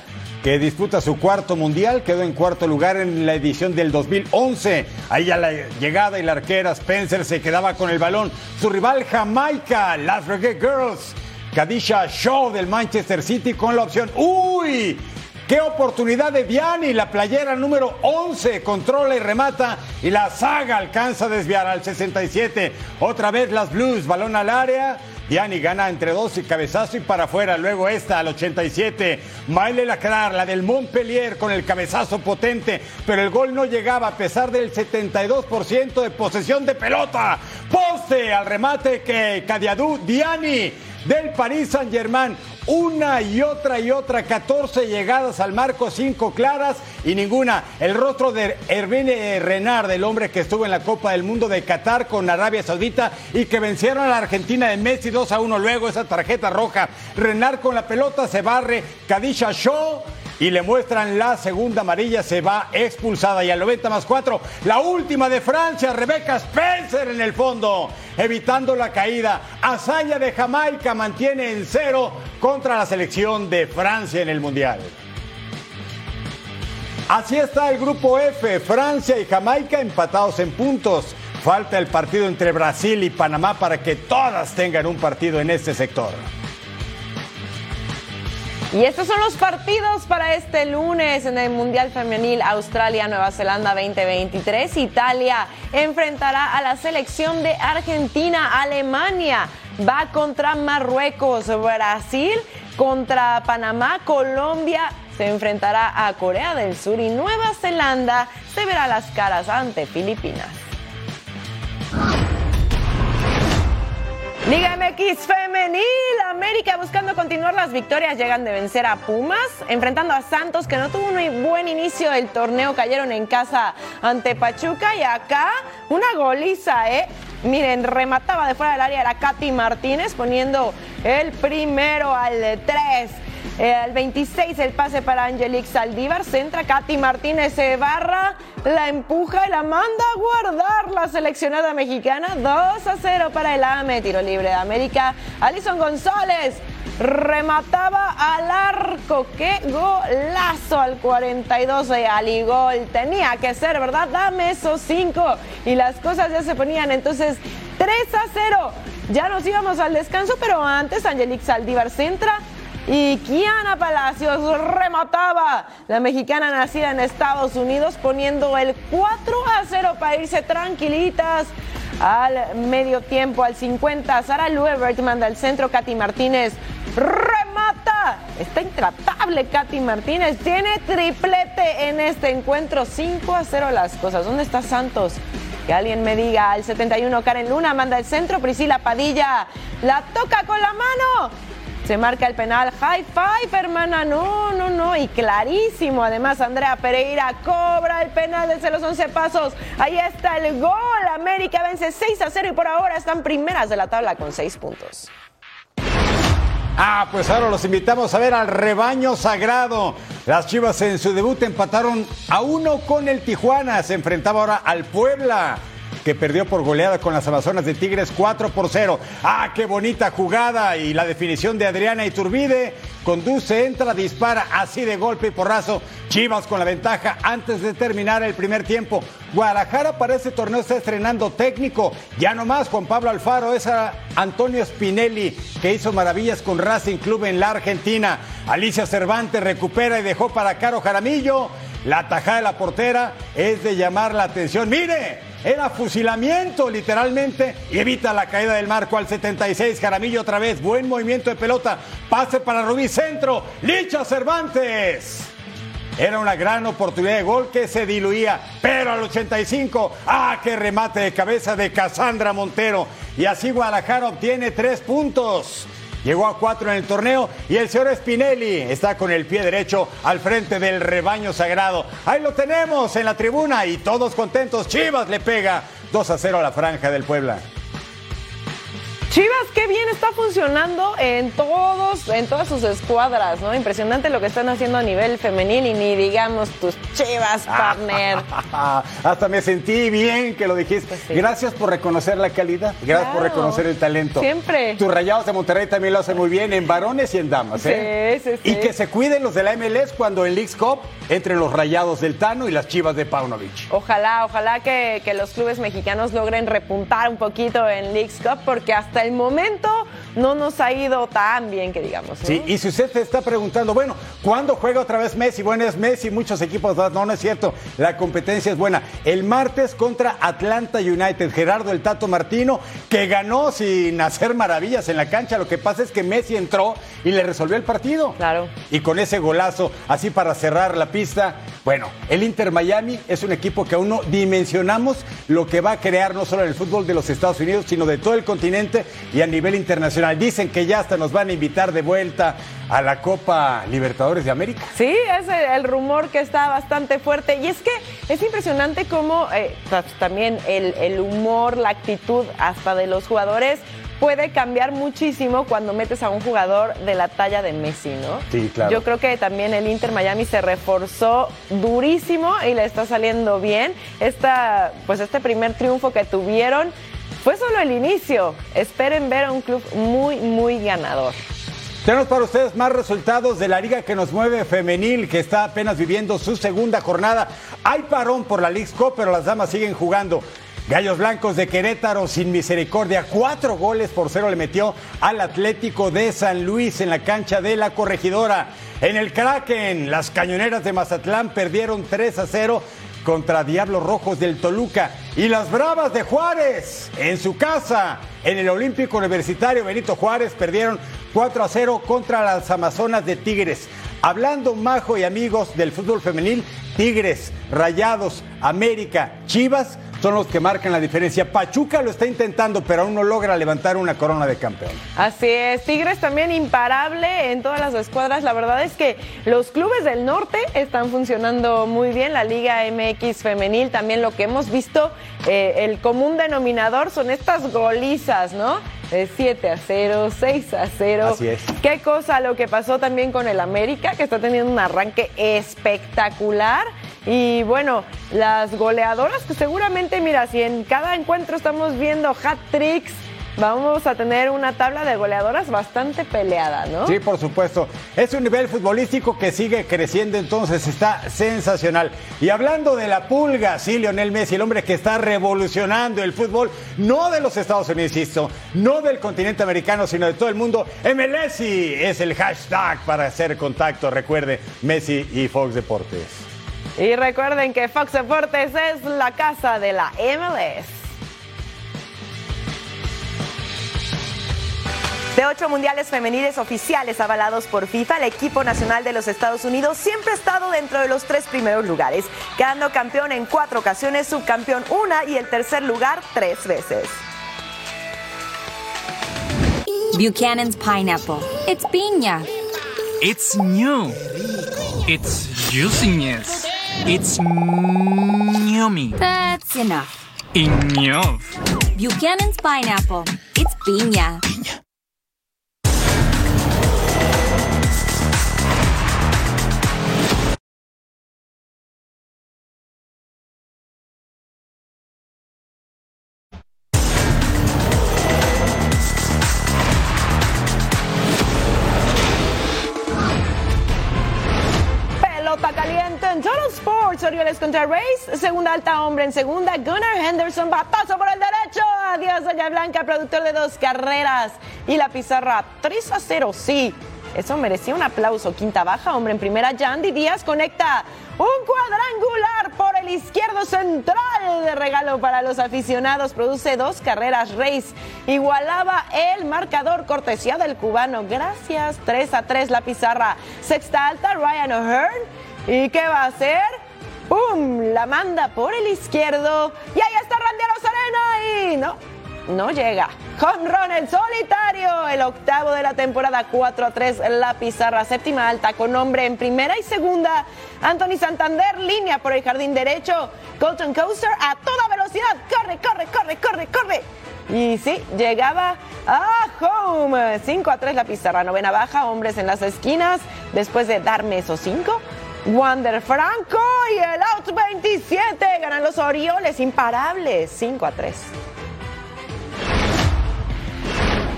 [0.43, 4.85] que disputa su cuarto mundial, quedó en cuarto lugar en la edición del 2011.
[5.11, 8.33] Ahí a la llegada y la arquera Spencer se quedaba con el balón.
[8.61, 11.15] Su rival Jamaica, las Reggae Girls,
[11.55, 14.11] Kadisha Shaw del Manchester City con la opción.
[14.17, 14.99] ¡Uy!
[15.47, 16.93] ¡Qué oportunidad de Viani!
[16.93, 22.73] La playera número 11 controla y remata y la saga alcanza a desviar al 67.
[22.99, 24.99] Otra vez las Blues, balón al área.
[25.31, 27.57] Diani gana entre dos y cabezazo y para afuera.
[27.57, 29.21] Luego esta al 87.
[29.47, 32.81] Maile Lacrar, la del Montpellier con el cabezazo potente.
[33.07, 37.39] Pero el gol no llegaba a pesar del 72% de posesión de pelota.
[37.71, 40.73] Poste al remate que Cadiadú Diani
[41.05, 42.37] del Paris Saint Germain.
[42.67, 47.65] Una y otra y otra, 14 llegadas al marco, 5 claras y ninguna.
[47.81, 51.65] El rostro de Hermine Renard, del hombre que estuvo en la Copa del Mundo de
[51.65, 55.59] Qatar con Arabia Saudita y que vencieron a la Argentina de Messi 2 a 1.
[55.59, 56.89] Luego esa tarjeta roja.
[57.17, 58.85] Renard con la pelota se barre.
[59.09, 60.03] Kadisha Shaw
[60.41, 63.45] y le muestran la segunda amarilla, se va expulsada.
[63.45, 68.75] Y al 90 más 4, la última de Francia, Rebeca Spencer en el fondo, evitando
[68.75, 69.43] la caída.
[69.61, 74.81] Hazaña de Jamaica mantiene en cero contra la selección de Francia en el Mundial.
[77.09, 81.15] Así está el grupo F, Francia y Jamaica empatados en puntos.
[81.43, 85.75] Falta el partido entre Brasil y Panamá para que todas tengan un partido en este
[85.75, 86.13] sector.
[88.73, 94.77] Y estos son los partidos para este lunes en el Mundial Femenil Australia-Nueva Zelanda 2023.
[94.77, 98.63] Italia enfrentará a la selección de Argentina.
[98.63, 99.49] Alemania
[99.81, 101.49] va contra Marruecos.
[101.49, 102.39] Brasil
[102.77, 104.03] contra Panamá.
[104.05, 107.01] Colombia se enfrentará a Corea del Sur.
[107.01, 110.70] Y Nueva Zelanda se verá las caras ante Filipinas.
[114.51, 115.85] Liga MX femenil,
[116.29, 120.89] América buscando continuar las victorias, llegan de vencer a Pumas, enfrentando a Santos que no
[120.89, 125.53] tuvo un buen inicio del torneo, cayeron en casa ante Pachuca y acá
[125.89, 127.07] una goliza, ¿eh?
[127.45, 133.30] Miren, remataba de fuera del área era Katy Martínez poniendo el primero al 3.
[133.61, 139.47] Eh, al 26 el pase para Angelique Saldívar, centra Katy Martínez se barra, la empuja
[139.47, 142.37] y la manda a guardar la seleccionada mexicana.
[142.37, 142.47] 2
[142.87, 145.15] a 0 para el AME, tiro libre de América.
[145.43, 146.55] Alison González
[147.01, 149.27] remataba al arco.
[149.37, 152.87] ¡Qué golazo al 42 de Aligol!
[152.91, 154.09] Tenía que ser, ¿verdad?
[154.09, 155.23] Dame esos 5
[155.67, 157.37] y las cosas ya se ponían entonces
[157.77, 158.73] 3 a 0.
[159.11, 162.39] Ya nos íbamos al descanso, pero antes Angelique Saldívar centra
[162.87, 164.41] y Kiana Palacios
[164.75, 165.67] remataba.
[165.89, 171.47] La mexicana nacida en Estados Unidos poniendo el 4 a 0 para irse tranquilitas
[172.01, 174.23] al medio tiempo, al 50.
[174.23, 175.69] Sara Luebert manda al centro.
[175.71, 176.55] Katy Martínez
[176.97, 178.19] remata.
[178.39, 180.39] Está intratable Katy Martínez.
[180.39, 182.87] Tiene triplete en este encuentro.
[182.87, 184.25] 5 a 0 las cosas.
[184.25, 185.15] ¿Dónde está Santos?
[185.67, 186.53] Que alguien me diga.
[186.53, 188.41] Al 71 Karen Luna manda al centro.
[188.41, 189.47] Priscila Padilla
[189.83, 191.50] la toca con la mano.
[191.91, 192.71] Se marca el penal.
[192.71, 194.05] High five, hermana.
[194.05, 194.97] No, no, no.
[194.97, 196.05] Y clarísimo.
[196.05, 199.55] Además, Andrea Pereira cobra el penal desde los 11 pasos.
[199.77, 200.71] Ahí está el gol.
[201.13, 204.57] América vence 6 a 0 y por ahora están primeras de la tabla con 6
[204.59, 205.11] puntos.
[206.77, 209.97] Ah, pues ahora los invitamos a ver al rebaño sagrado.
[210.27, 213.83] Las Chivas en su debut empataron a uno con el Tijuana.
[213.83, 215.59] Se enfrentaba ahora al Puebla
[216.05, 218.99] que perdió por goleada con las Amazonas de Tigres 4 por 0.
[219.23, 220.77] ¡Ah, qué bonita jugada!
[220.77, 222.75] Y la definición de Adriana Iturbide.
[223.05, 225.83] Conduce, entra, dispara así de golpe y porrazo.
[226.09, 229.03] Chivas con la ventaja antes de terminar el primer tiempo.
[229.33, 231.93] Guadalajara para este torneo está estrenando técnico.
[232.19, 236.99] Ya no más Juan Pablo Alfaro, es a Antonio Spinelli que hizo maravillas con Racing
[236.99, 238.19] Club en la Argentina.
[238.47, 241.49] Alicia Cervantes recupera y dejó para Caro Jaramillo.
[241.85, 244.69] La tajada de la portera es de llamar la atención.
[244.69, 245.31] ¡Mire!
[245.43, 249.81] Era fusilamiento literalmente y evita la caída del marco al 76.
[249.81, 250.61] Jaramillo otra vez.
[250.61, 251.79] Buen movimiento de pelota.
[252.11, 253.43] Pase para Rubí Centro.
[253.63, 255.31] Licha Cervantes.
[255.97, 261.01] Era una gran oportunidad de gol que se diluía, pero al 85, ¡ah, qué remate
[261.01, 262.87] de cabeza de Casandra Montero!
[263.19, 265.67] Y así Guadalajara obtiene tres puntos.
[266.05, 269.89] Llegó a cuatro en el torneo y el señor Spinelli está con el pie derecho
[270.03, 271.85] al frente del rebaño sagrado.
[272.07, 274.67] Ahí lo tenemos en la tribuna y todos contentos.
[274.67, 277.39] Chivas le pega 2 a 0 a la franja del Puebla.
[279.11, 283.53] Chivas, qué bien está funcionando en todos, en todas sus escuadras, ¿no?
[283.53, 288.19] Impresionante lo que están haciendo a nivel femenil y ni digamos tus Chivas, partner.
[289.03, 290.97] Hasta me sentí bien que lo dijiste.
[291.13, 294.21] Gracias por reconocer la calidad, gracias por reconocer el talento.
[294.21, 294.77] Siempre.
[294.77, 298.21] Tus rayados de Monterrey también lo hacen muy bien en varones y en damas, ¿eh?
[298.23, 298.51] Sí, sí, sí.
[298.53, 302.01] Y que se cuiden los de la MLS cuando en Leagues Cup entren los rayados
[302.01, 303.73] del Tano y las Chivas de Paunovic.
[303.73, 308.73] Ojalá, ojalá que, que los clubes mexicanos logren repuntar un poquito en Leagues Cup porque
[308.73, 309.69] hasta el momento
[310.17, 312.21] no nos ha ido tan bien que digamos.
[312.21, 312.27] ¿no?
[312.27, 315.43] Sí, y si usted se está preguntando, bueno, ¿cuándo juega otra vez Messi?
[315.43, 318.83] Bueno, es Messi, muchos equipos, no, no es cierto, la competencia es buena.
[319.05, 324.97] El martes contra Atlanta United, Gerardo el Tato Martino, que ganó sin hacer maravillas en
[324.97, 328.15] la cancha, lo que pasa es que Messi entró y le resolvió el partido.
[328.15, 328.49] Claro.
[328.71, 333.33] Y con ese golazo, así para cerrar la pista, bueno, el Inter Miami es un
[333.33, 336.87] equipo que aún no dimensionamos lo que va a crear no solo en el fútbol
[336.87, 340.19] de los Estados Unidos, sino de todo el continente y a nivel internacional.
[340.19, 342.37] Dicen que ya hasta nos van a invitar de vuelta
[342.69, 344.63] a la Copa Libertadores de América.
[344.77, 347.37] Sí, es el, rumor que está bastante fuerte.
[347.43, 347.71] Y es que
[348.09, 353.61] es impresionante cómo eh, pues, también el, el humor, la actitud hasta de los jugadores
[354.01, 358.19] puede cambiar muchísimo cuando metes a un jugador de la talla de Messi, ¿no?
[358.33, 358.73] Sí, claro.
[358.73, 363.75] Yo creo que también el Inter Miami se reforzó durísimo y le está saliendo bien.
[364.01, 366.73] Esta, pues este primer triunfo que tuvieron
[367.23, 368.35] fue solo el inicio.
[368.55, 371.15] Esperen ver a un club muy, muy ganador.
[371.85, 375.79] Tenemos para ustedes más resultados de la liga que nos mueve femenil, que está apenas
[375.79, 377.29] viviendo su segunda jornada.
[377.65, 380.23] Hay parón por la League Cup, pero las damas siguen jugando.
[380.69, 386.13] Gallos Blancos de Querétaro sin misericordia, cuatro goles por cero le metió al Atlético de
[386.13, 388.51] San Luis en la cancha de la corregidora.
[388.81, 392.63] En el Kraken, las cañoneras de Mazatlán perdieron 3 a 0
[393.05, 394.93] contra Diablos Rojos del Toluca.
[395.17, 400.79] Y las Bravas de Juárez, en su casa, en el Olímpico Universitario Benito Juárez, perdieron
[401.13, 403.69] 4 a 0 contra las Amazonas de Tigres.
[404.03, 406.45] Hablando, Majo y amigos del fútbol femenil,
[406.77, 411.31] Tigres, Rayados, América, Chivas son los que marcan la diferencia.
[411.31, 414.73] Pachuca lo está intentando, pero aún no logra levantar una corona de campeón.
[414.97, 418.23] Así es, Tigres también imparable en todas las escuadras.
[418.23, 422.13] La verdad es que los clubes del norte están funcionando muy bien.
[422.13, 424.91] La Liga MX femenil también lo que hemos visto,
[425.27, 428.59] eh, el común denominador son estas golizas, ¿no?
[428.91, 431.09] De 7 a 0, 6 a 0.
[431.15, 431.41] Así es.
[431.63, 436.67] Qué cosa lo que pasó también con el América, que está teniendo un arranque espectacular.
[437.07, 442.93] Y bueno, las goleadoras que seguramente, mira, si en cada encuentro estamos viendo hat tricks,
[443.37, 446.87] vamos a tener una tabla de goleadoras bastante peleada, ¿no?
[446.87, 447.69] Sí, por supuesto.
[447.97, 451.91] Es un nivel futbolístico que sigue creciendo, entonces está sensacional.
[452.21, 456.51] Y hablando de la pulga, sí, Lionel Messi, el hombre que está revolucionando el fútbol,
[456.77, 460.67] no de los Estados Unidos, insisto, no del continente americano, sino de todo el mundo.
[460.85, 463.91] MLSI es el hashtag para hacer contacto.
[463.91, 466.30] Recuerde, Messi y Fox Deportes.
[466.79, 470.81] Y recuerden que Fox Deportes es la casa de la MLS.
[475.17, 479.77] De ocho mundiales femeniles oficiales avalados por FIFA, el equipo nacional de los Estados Unidos
[479.77, 482.07] siempre ha estado dentro de los tres primeros lugares,
[482.39, 486.89] quedando campeón en cuatro ocasiones, subcampeón una y el tercer lugar tres veces.
[489.99, 491.19] Buchanan's Pineapple.
[491.47, 492.25] It's piña.
[493.03, 493.93] It's new.
[494.89, 496.40] It's juiciness.
[496.87, 498.93] It's yummy.
[498.97, 500.09] That's enough.
[500.35, 501.23] Enough.
[501.77, 503.05] Buchanan's Pineapple.
[503.37, 504.21] It's piña.
[527.11, 532.23] Orioles contra Rays, segunda alta hombre en segunda, Gunnar Henderson, batazo por el derecho, adiós
[532.23, 534.31] Doña Blanca, productor de dos carreras,
[534.69, 536.73] y la pizarra 3 a 0, sí,
[537.17, 540.85] eso merecía un aplauso, quinta baja, hombre en primera, Yandy Díaz conecta
[541.19, 544.45] un cuadrangular por el izquierdo central.
[544.45, 547.75] De regalo para los aficionados, produce dos carreras, Rays.
[548.07, 548.85] Igualaba
[549.17, 555.03] el marcador cortesía del cubano, gracias, 3 a 3 la pizarra, sexta alta, Ryan O'Hearn,
[555.47, 556.70] ¿Y qué va a hacer?
[557.11, 557.75] ¡Pum!
[557.75, 559.53] La manda por el izquierdo.
[559.75, 561.77] Y ahí está Randy Arozarena y no,
[562.29, 562.89] no llega.
[563.21, 568.53] Ron el solitario, el octavo de la temporada 4 a 3, la pizarra séptima alta
[568.53, 570.25] con hombre en primera y segunda.
[570.63, 573.11] Anthony Santander, línea por el jardín derecho.
[573.41, 575.17] Colton Coaster a toda velocidad.
[575.29, 576.83] Corre, corre, corre, corre, corre.
[577.29, 578.55] Y sí, llegaba
[578.87, 580.21] a home.
[580.25, 583.01] 5 a 3 la pizarra, novena baja, hombres en las esquinas.
[583.33, 584.81] Después de darme esos 5,
[585.27, 586.41] Wander Franco
[586.75, 590.95] y el out 27 ganan los Orioles imparables 5 a 3.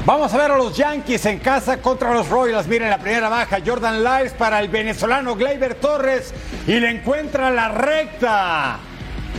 [0.05, 2.67] Vamos a ver a los Yankees en casa contra los Royals.
[2.67, 6.33] Miren la primera baja, Jordan Lyles para el venezolano Gleyber Torres
[6.67, 8.79] y le encuentra la recta.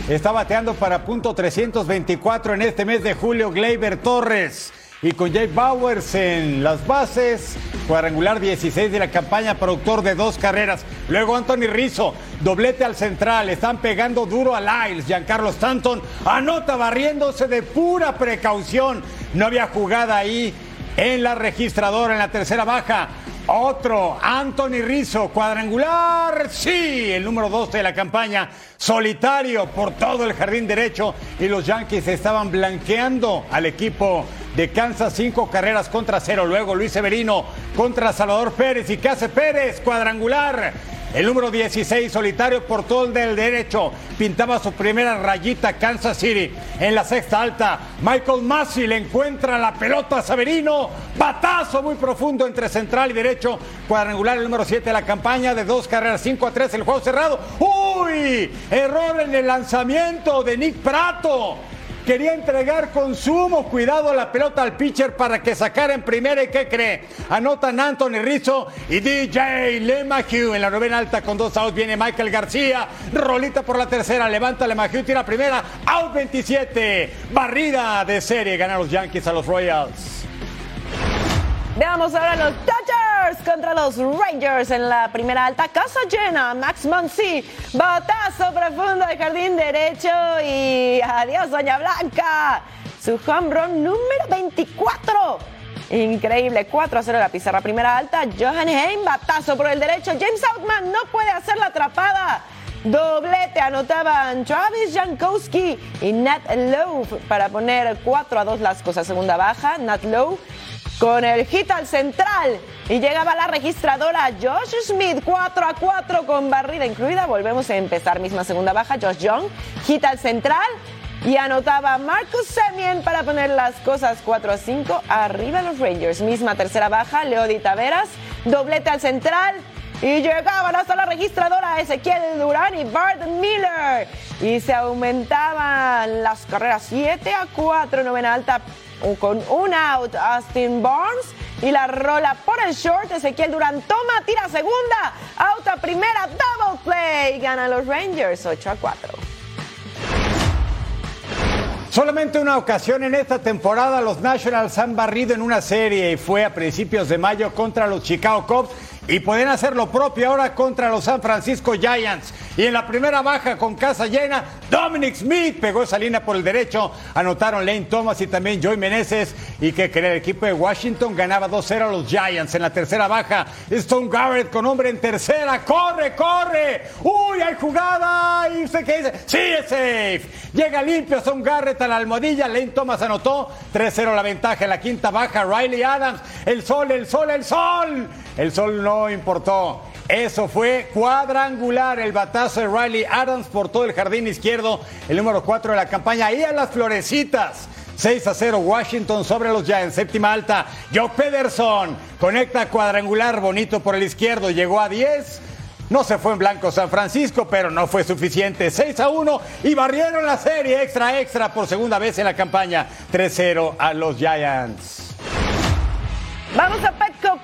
[0.08, 4.72] Está bateando para punto 324 en este mes de julio Gleyber Torres.
[5.04, 10.38] Y con Jay Bowers en las bases, cuadrangular 16 de la campaña, productor de dos
[10.38, 10.82] carreras.
[11.10, 15.04] Luego Anthony Rizzo, doblete al central, están pegando duro a Lyles.
[15.04, 19.02] Giancarlo Stanton anota barriéndose de pura precaución.
[19.34, 20.54] No había jugada ahí
[20.96, 23.08] en la registradora en la tercera baja.
[23.46, 28.48] Otro, Anthony Rizzo, cuadrangular, sí, el número 12 de la campaña,
[28.78, 34.24] solitario por todo el jardín derecho y los Yankees estaban blanqueando al equipo
[34.56, 36.46] de Kansas, cinco carreras contra cero.
[36.46, 37.44] Luego Luis Severino
[37.76, 39.80] contra Salvador Pérez y ¿qué hace Pérez?
[39.80, 40.72] Cuadrangular.
[41.14, 46.52] El número 16, solitario por todo el del derecho, pintaba su primera rayita Kansas City.
[46.80, 50.90] En la sexta alta, Michael Massey le encuentra la pelota a Severino.
[51.16, 53.60] Batazo muy profundo entre central y derecho.
[53.86, 56.98] Cuadrangular el número 7 de la campaña de dos carreras, 5 a 3, el juego
[56.98, 57.38] cerrado.
[57.60, 58.50] ¡Uy!
[58.68, 61.58] Error en el lanzamiento de Nick Prato.
[62.04, 66.68] Quería entregar consumo, cuidado la pelota al pitcher para que sacara en primera y ¿qué
[66.68, 67.04] cree?
[67.30, 71.74] Anotan Anthony Rizzo y DJ LeMahieu en la novena alta con dos outs.
[71.74, 77.10] Viene Michael García, rolita por la tercera, levanta LeMahieu, tira primera, out 27.
[77.32, 80.26] Barrida de serie, ganan los Yankees a los Royals.
[81.78, 82.66] Veamos ahora los
[83.24, 85.68] Contra los Rangers en la primera alta.
[85.68, 86.52] Casa llena.
[86.52, 87.42] Max Muncy.
[87.72, 90.10] Batazo profundo de jardín derecho.
[90.44, 92.60] Y adiós, Doña Blanca.
[93.02, 95.38] Su home run número 24.
[95.88, 96.66] Increíble.
[96.66, 97.62] 4 a 0 la pizarra.
[97.62, 98.24] Primera alta.
[98.38, 99.02] Johan Heim.
[99.06, 100.10] Batazo por el derecho.
[100.20, 102.42] James Outman no puede hacer la atrapada.
[102.84, 109.06] Doblete anotaban Travis Jankowski y Nat Lowe para poner 4 a 2 las cosas.
[109.06, 109.78] Segunda baja.
[109.78, 110.38] Nat Lowe
[110.98, 112.58] con el hit al central.
[112.88, 117.26] Y llegaba la registradora Josh Smith, 4 a 4 con barrida incluida.
[117.26, 118.96] Volvemos a empezar, misma segunda baja.
[119.00, 119.44] Josh Young,
[119.86, 120.66] hit al central.
[121.24, 125.02] Y anotaba Marcus Semien para poner las cosas 4 a 5.
[125.08, 127.24] Arriba los Rangers, misma tercera baja.
[127.24, 128.08] Leody Taveras,
[128.44, 129.56] doblete al central.
[130.02, 134.06] Y llegaban hasta la registradora Ezequiel Durán y Bart Miller.
[134.42, 138.60] Y se aumentaban las carreras 7 a 4, novena alta
[139.18, 141.26] con un out Austin Barnes
[141.62, 143.10] y la rola por el short.
[143.10, 147.38] Ezequiel Durán toma, tira segunda, out a primera, double play.
[147.38, 149.34] Ganan los Rangers 8 a 4.
[151.94, 156.44] Solamente una ocasión en esta temporada los Nationals han barrido en una serie y fue
[156.44, 158.70] a principios de mayo contra los Chicago Cubs
[159.06, 162.32] y pueden hacer lo propio ahora contra los San Francisco Giants.
[162.56, 166.44] Y en la primera baja con casa llena, Dominic Smith pegó esa línea por el
[166.44, 166.92] derecho.
[167.14, 169.34] Anotaron Lane Thomas y también Joey Meneses.
[169.60, 172.54] Y que cree el equipo de Washington ganaba 2-0 a los Giants.
[172.54, 175.64] En la tercera baja, Stone Garrett con hombre en tercera.
[175.64, 176.82] ¡Corre, corre!
[177.02, 178.48] ¡Uy, hay jugada!
[178.48, 179.12] ¿Y usted qué dice?
[179.26, 180.22] ¡Sí, es safe!
[180.52, 182.46] Llega limpio Stone Garrett a la almohadilla.
[182.46, 185.44] Lane Thomas anotó 3-0 la ventaja en la quinta baja.
[185.44, 188.08] Riley Adams, el sol, el sol, el sol.
[188.36, 189.82] El sol no importó.
[190.08, 195.42] Eso fue cuadrangular el batazo de Riley Adams por todo el jardín izquierdo, el número
[195.42, 196.26] 4 de la campaña.
[196.26, 197.68] Ahí a las florecitas.
[197.96, 199.94] 6 a 0 Washington sobre los Giants.
[199.94, 200.66] Séptima alta.
[200.92, 204.50] Joe Pederson conecta cuadrangular bonito por el izquierdo.
[204.50, 205.40] Llegó a 10.
[205.90, 208.70] No se fue en blanco San Francisco, pero no fue suficiente.
[208.70, 212.88] 6 a 1 y barrieron la serie extra extra por segunda vez en la campaña.
[213.12, 215.14] 3-0 a los Giants.
[216.56, 217.38] Vamos a Petco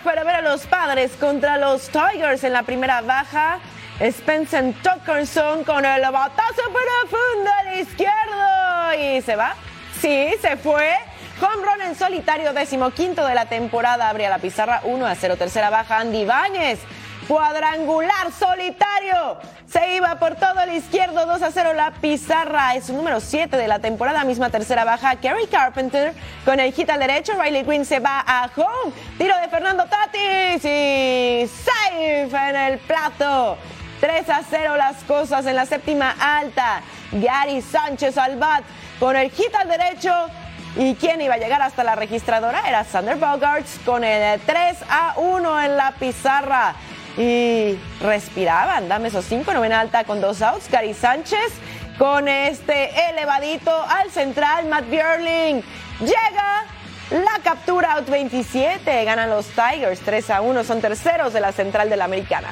[0.00, 3.58] Para ver a los padres contra los Tigers en la primera baja.
[4.00, 8.94] Spencer Tuckerson con el batazo profundo al izquierdo.
[8.98, 9.54] ¿Y se va?
[10.00, 10.96] Sí, se fue.
[11.40, 14.08] Home run en solitario, decimoquinto de la temporada.
[14.08, 15.36] Abría la pizarra 1 a 0.
[15.36, 16.80] Tercera baja, Andy Báñez.
[17.28, 19.38] Cuadrangular solitario.
[19.70, 22.74] Se iba por todo el izquierdo, 2 a 0 la pizarra.
[22.74, 25.16] Es su número 7 de la temporada, misma tercera baja.
[25.16, 26.14] Kerry Carpenter
[26.44, 27.32] con el hit al derecho.
[27.40, 28.92] Riley Green se va a home.
[29.18, 33.56] Tiro de Fernando Tatis y safe en el plato.
[34.00, 36.82] 3 a 0 las cosas en la séptima alta.
[37.12, 38.64] Gary Sánchez al bat
[38.98, 40.12] con el hit al derecho.
[40.74, 42.62] ¿Y quién iba a llegar hasta la registradora?
[42.66, 46.74] Era Sander Bogarts con el 3 a 1 en la pizarra
[47.16, 48.88] y respiraban.
[48.88, 50.70] Dame esos cinco, novena alta con dos outs.
[50.70, 51.52] Gary Sánchez
[51.98, 54.66] con este elevadito al central.
[54.66, 55.62] Matt Björling
[56.00, 56.64] llega.
[57.10, 59.04] La captura out 27.
[59.04, 60.64] Ganan los Tigers 3 a 1.
[60.64, 62.48] Son terceros de la central de la americana.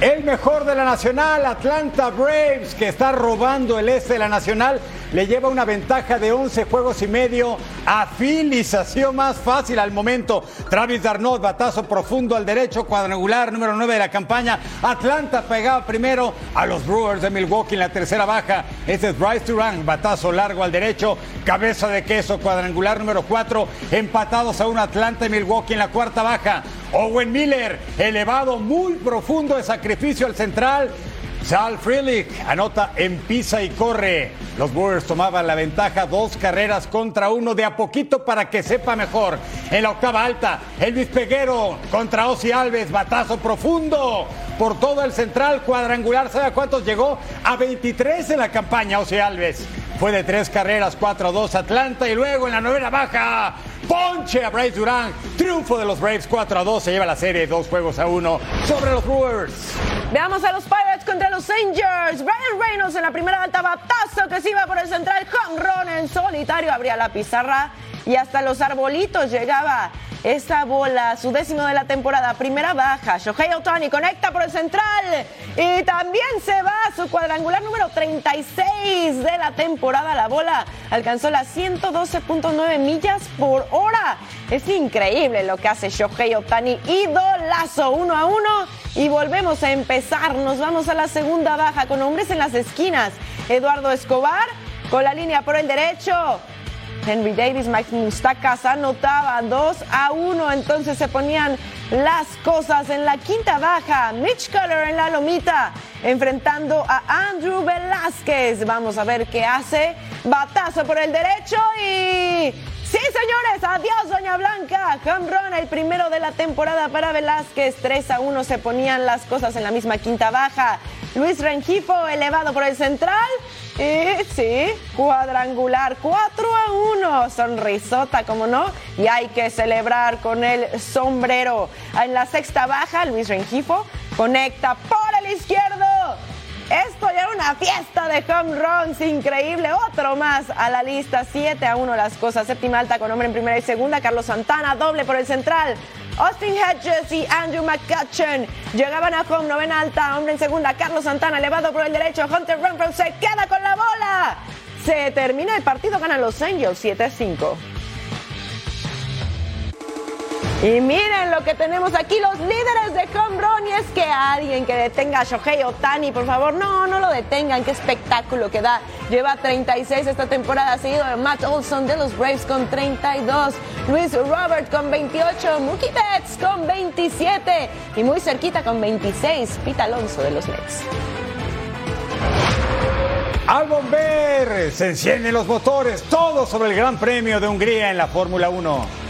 [0.00, 4.80] El mejor de la Nacional, Atlanta Braves, que está robando el este de la Nacional,
[5.16, 7.56] le lleva una ventaja de 11 juegos y medio
[7.86, 8.06] a
[9.14, 10.44] más fácil al momento.
[10.68, 14.58] Travis Darnot, batazo profundo al derecho, cuadrangular número 9 de la campaña.
[14.82, 18.66] Atlanta pegaba primero a los Brewers de Milwaukee en la tercera baja.
[18.86, 23.68] Este es Bryce Durant, batazo largo al derecho, cabeza de queso, cuadrangular número 4.
[23.92, 26.62] Empatados a un Atlanta y Milwaukee en la cuarta baja.
[26.92, 30.90] Owen Miller, elevado muy profundo de sacrificio al central.
[31.46, 34.32] Sal Frelick anota en pisa y corre.
[34.58, 38.96] Los Brewers tomaban la ventaja dos carreras contra uno de a poquito para que sepa
[38.96, 39.38] mejor.
[39.70, 44.26] En la octava alta, Elvis Peguero contra Ozzy Alves, batazo profundo
[44.58, 46.30] por todo el central cuadrangular.
[46.30, 47.16] ¿Sabe a cuántos llegó?
[47.44, 49.64] A 23 en la campaña Ozzy Alves.
[49.98, 53.54] Fue de tres carreras, 4-2 Atlanta y luego en la novena baja,
[53.88, 55.10] ponche a Bryce Durán.
[55.38, 56.82] Triunfo de los Braves 4 a 2.
[56.82, 59.72] Se lleva la serie dos juegos a uno sobre los Brewers.
[60.12, 62.22] Veamos a los Pirates contra los Rangers.
[62.22, 65.26] Brian Reynolds en la primera alta batazo que se iba por el central.
[65.48, 66.70] Home run en solitario.
[66.70, 67.70] Abría la pizarra
[68.04, 69.90] y hasta los arbolitos llegaba
[70.24, 73.18] esa bola, su décimo de la temporada, primera baja.
[73.18, 79.22] Shohei Otani conecta por el central y también se va a su cuadrangular número 36
[79.22, 80.14] de la temporada.
[80.14, 84.18] La bola alcanzó las 112.9 millas por hora.
[84.50, 86.78] Es increíble lo que hace Shohei Otani.
[86.86, 88.66] Idolazo, uno a uno.
[88.94, 90.34] Y volvemos a empezar.
[90.34, 93.12] Nos vamos a la segunda baja con hombres en las esquinas.
[93.48, 94.48] Eduardo Escobar
[94.90, 96.40] con la línea por el derecho.
[97.06, 101.56] Henry Davis, Mike Mustakas anotaban 2 a 1, entonces se ponían
[101.90, 104.12] las cosas en la quinta baja.
[104.12, 105.72] Mitch Keller en la lomita,
[106.06, 108.64] enfrentando a Andrew Velázquez.
[108.64, 109.96] Vamos a ver qué hace.
[110.24, 112.54] Batazo por el derecho y
[112.86, 115.00] Sí, señores, adiós, Doña Blanca.
[115.04, 117.74] Run, el primero de la temporada para Velázquez.
[117.82, 120.78] 3 a 1 se ponían las cosas en la misma quinta baja.
[121.16, 123.28] Luis Rengifo elevado por el central.
[123.76, 127.30] Y sí, cuadrangular, 4 a 1.
[127.30, 128.70] Sonrisota, como no.
[128.96, 131.68] Y hay que celebrar con el sombrero.
[132.00, 133.84] En la sexta baja, Luis Rengifo
[134.16, 135.85] conecta por el izquierdo.
[136.70, 139.70] Esto ya era una fiesta de home runs increíble.
[139.88, 141.24] Otro más a la lista.
[141.24, 142.48] 7 a 1 las cosas.
[142.48, 144.00] Séptima alta con hombre en primera y segunda.
[144.00, 145.76] Carlos Santana, doble por el central.
[146.18, 150.74] Austin Hedges y Andrew McCutcheon llegaban a home, novena alta, hombre en segunda.
[150.74, 152.24] Carlos Santana, elevado por el derecho.
[152.24, 154.36] Hunter Renfro se queda con la bola.
[154.84, 157.56] Se termina el partido, ganan los Angels 7 a 5.
[160.62, 163.36] Y miren lo que tenemos aquí, los líderes de home.
[163.66, 167.64] Y es que alguien que detenga a Shohei Otani, por favor, no, no lo detengan.
[167.64, 168.80] Qué espectáculo que da.
[169.10, 173.54] Lleva 36 esta temporada, seguido de Matt Olson de los Braves con 32,
[173.88, 180.22] Luis Robert con 28, Mookie Betts con 27 y muy cerquita con 26, Pete Alonso
[180.22, 180.82] de los Mets.
[183.46, 188.06] Al bomber se encienden los motores, todo sobre el Gran Premio de Hungría en la
[188.06, 189.05] Fórmula 1.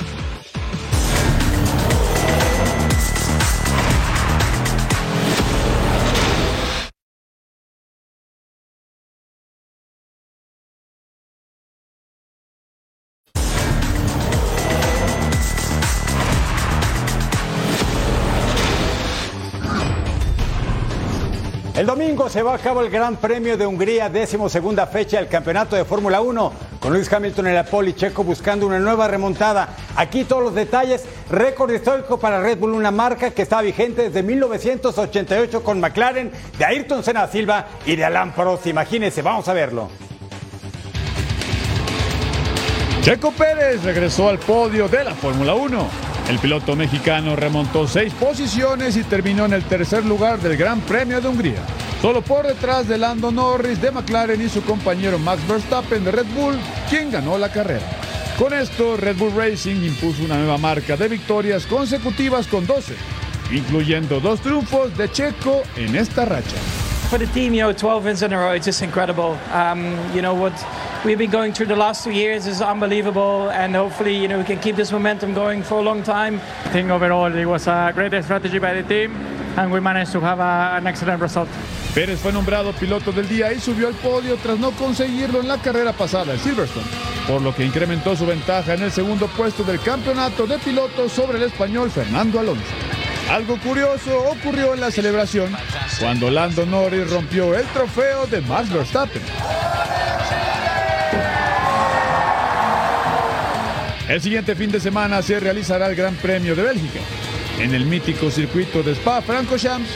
[21.86, 25.28] El domingo se va a cabo el Gran Premio de Hungría, décimo segunda fecha del
[25.28, 29.68] Campeonato de Fórmula 1, con Luis Hamilton en la poli checo buscando una nueva remontada.
[29.94, 34.24] Aquí todos los detalles, récord histórico para Red Bull, una marca que está vigente desde
[34.24, 38.66] 1988 con McLaren, de Ayrton Senna Silva y de Alan Prost.
[38.66, 39.88] Imagínense, vamos a verlo.
[43.02, 46.15] Checo Pérez regresó al podio de la Fórmula 1.
[46.28, 51.20] El piloto mexicano remontó seis posiciones y terminó en el tercer lugar del Gran Premio
[51.20, 51.62] de Hungría,
[52.02, 56.26] solo por detrás de Lando Norris de McLaren y su compañero Max Verstappen de Red
[56.34, 56.58] Bull,
[56.90, 57.86] quien ganó la carrera.
[58.40, 62.94] Con esto, Red Bull Racing impuso una nueva marca de victorias consecutivas con 12,
[63.52, 66.56] incluyendo dos triunfos de Checo en esta racha.
[67.08, 69.38] For the team, you know, 12 wins in a row, it's just incredible.
[69.52, 70.52] Um, you know, what
[71.04, 74.44] we've been going through the last two years is unbelievable, and hopefully, you know, we
[74.44, 76.40] can keep this momentum going for a long time.
[76.64, 79.14] I think overall it was a great strategy by the team,
[79.56, 81.48] and we managed to have a, an excellent result.
[81.94, 85.58] Pérez fue nombrado piloto del día y subió al podio tras no conseguirlo en la
[85.58, 86.86] carrera pasada en Silverstone,
[87.28, 91.38] por lo que incrementó su ventaja en el segundo puesto del campeonato de pilotos sobre
[91.38, 92.95] el español Fernando Alonso.
[93.30, 95.54] Algo curioso ocurrió en la celebración
[95.98, 99.22] cuando Lando Norris rompió el trofeo de Max Verstappen.
[104.08, 107.00] El siguiente fin de semana se realizará el Gran Premio de Bélgica
[107.58, 109.88] en el mítico circuito de Spa-Francorchamps,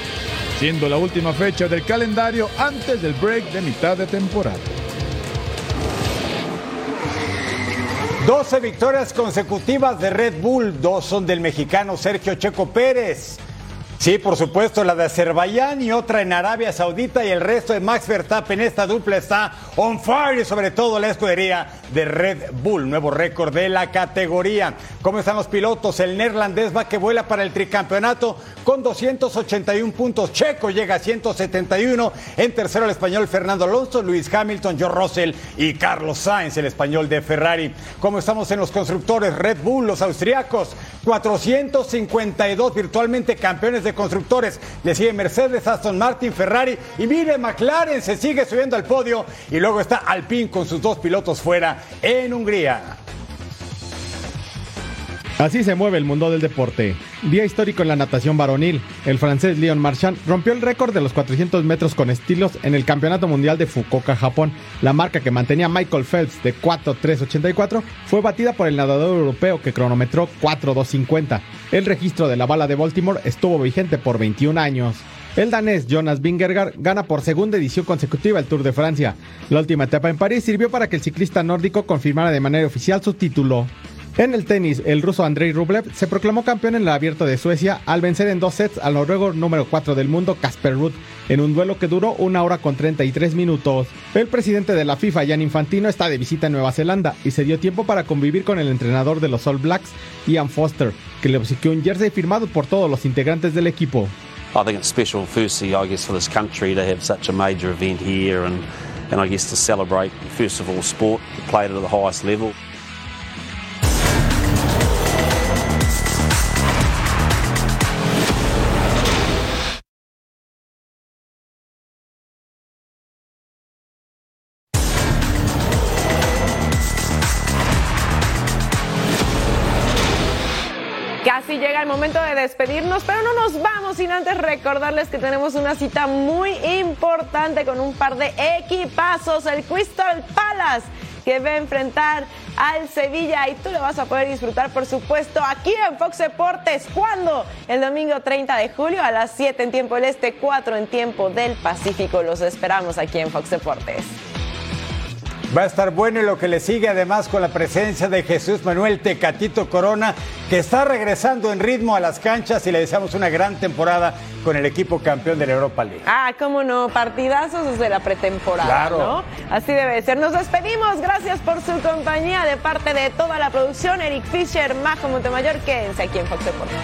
[0.59, 4.59] siendo la última fecha del calendario antes del break de mitad de temporada.
[8.27, 13.39] 12 victorias consecutivas de Red Bull, dos son del mexicano Sergio Checo Pérez.
[14.01, 17.81] Sí, por supuesto, la de Azerbaiyán y otra en Arabia Saudita y el resto de
[17.81, 18.59] Max Verstappen.
[18.59, 23.53] Esta dupla está on fire y sobre todo la escudería de Red Bull, nuevo récord
[23.53, 24.73] de la categoría.
[25.03, 26.01] ¿Cómo están los pilotos?
[26.01, 30.33] El neerlandés va que vuela para el tricampeonato con 281 puntos.
[30.33, 32.13] Checo llega a 171.
[32.39, 37.07] En tercero el español Fernando Alonso, Luis Hamilton, Joe Russell y Carlos Sainz, el español
[37.07, 37.75] de Ferrari.
[38.01, 39.35] ¿Cómo estamos en los constructores?
[39.35, 40.71] Red Bull, los austriacos,
[41.05, 44.61] 452 virtualmente campeones constructores.
[44.85, 49.59] Le sigue Mercedes, Aston Martin, Ferrari y mire, McLaren se sigue subiendo al podio y
[49.59, 53.00] luego está Alpine con sus dos pilotos fuera en Hungría.
[55.41, 56.95] Así se mueve el mundo del deporte.
[57.23, 58.79] Día histórico en la natación varonil.
[59.07, 62.85] El francés Leon Marchand rompió el récord de los 400 metros con estilos en el
[62.85, 64.53] Campeonato Mundial de Fukuoka, Japón.
[64.83, 69.73] La marca que mantenía Michael Phelps de 4.384 fue batida por el nadador europeo que
[69.73, 71.41] cronometró 4.250.
[71.73, 74.97] El registro de la bala de Baltimore estuvo vigente por 21 años.
[75.37, 79.15] El danés Jonas Vingegaard gana por segunda edición consecutiva el Tour de Francia.
[79.49, 83.03] La última etapa en París sirvió para que el ciclista nórdico confirmara de manera oficial
[83.03, 83.67] su título.
[84.19, 87.81] En el tenis, el ruso Andrei Rublev se proclamó campeón en el Abierto de Suecia
[87.87, 90.93] al vencer en dos sets al noruego número 4 del mundo Casper Ruud
[91.29, 93.87] en un duelo que duró una hora con 33 minutos.
[94.15, 97.45] El presidente de la FIFA, Jan Infantino, está de visita en Nueva Zelanda y se
[97.45, 99.91] dio tiempo para convivir con el entrenador de los All Blacks,
[100.27, 100.93] Ian Foster,
[101.23, 104.09] que le obsequió un jersey firmado por todos los integrantes del equipo.
[104.57, 107.71] I think it's special, firstly, I guess, for this country to have such a major
[107.71, 108.59] event here and,
[109.13, 112.53] and I guess to celebrate, first of all, sport, played at the highest level.
[132.41, 137.81] Despedirnos, pero no nos vamos sin antes recordarles que tenemos una cita muy importante con
[137.81, 140.87] un par de equipazos, el Crystal Palace
[141.25, 142.25] que va a enfrentar
[142.57, 146.87] al Sevilla y tú lo vas a poder disfrutar por supuesto aquí en Fox Deportes.
[146.95, 147.45] ¿Cuándo?
[147.69, 151.31] El domingo 30 de julio a las 7 en tiempo del Este, 4 en tiempo
[151.31, 152.23] del Pacífico.
[152.23, 154.30] Los esperamos aquí en Fox Deportes.
[155.57, 158.65] Va a estar bueno y lo que le sigue además con la presencia de Jesús
[158.65, 160.15] Manuel Tecatito Corona,
[160.49, 164.57] que está regresando en ritmo a las canchas y le deseamos una gran temporada con
[164.57, 166.03] el equipo campeón de la Europa League.
[166.07, 168.99] Ah, cómo no, partidazos desde la pretemporada, Claro.
[168.99, 169.25] ¿no?
[169.51, 170.19] Así debe ser.
[170.19, 174.01] Nos despedimos, gracias por su compañía de parte de toda la producción.
[174.01, 176.77] Eric Fisher, Majo Montemayor, quédense aquí en Fox Deportes.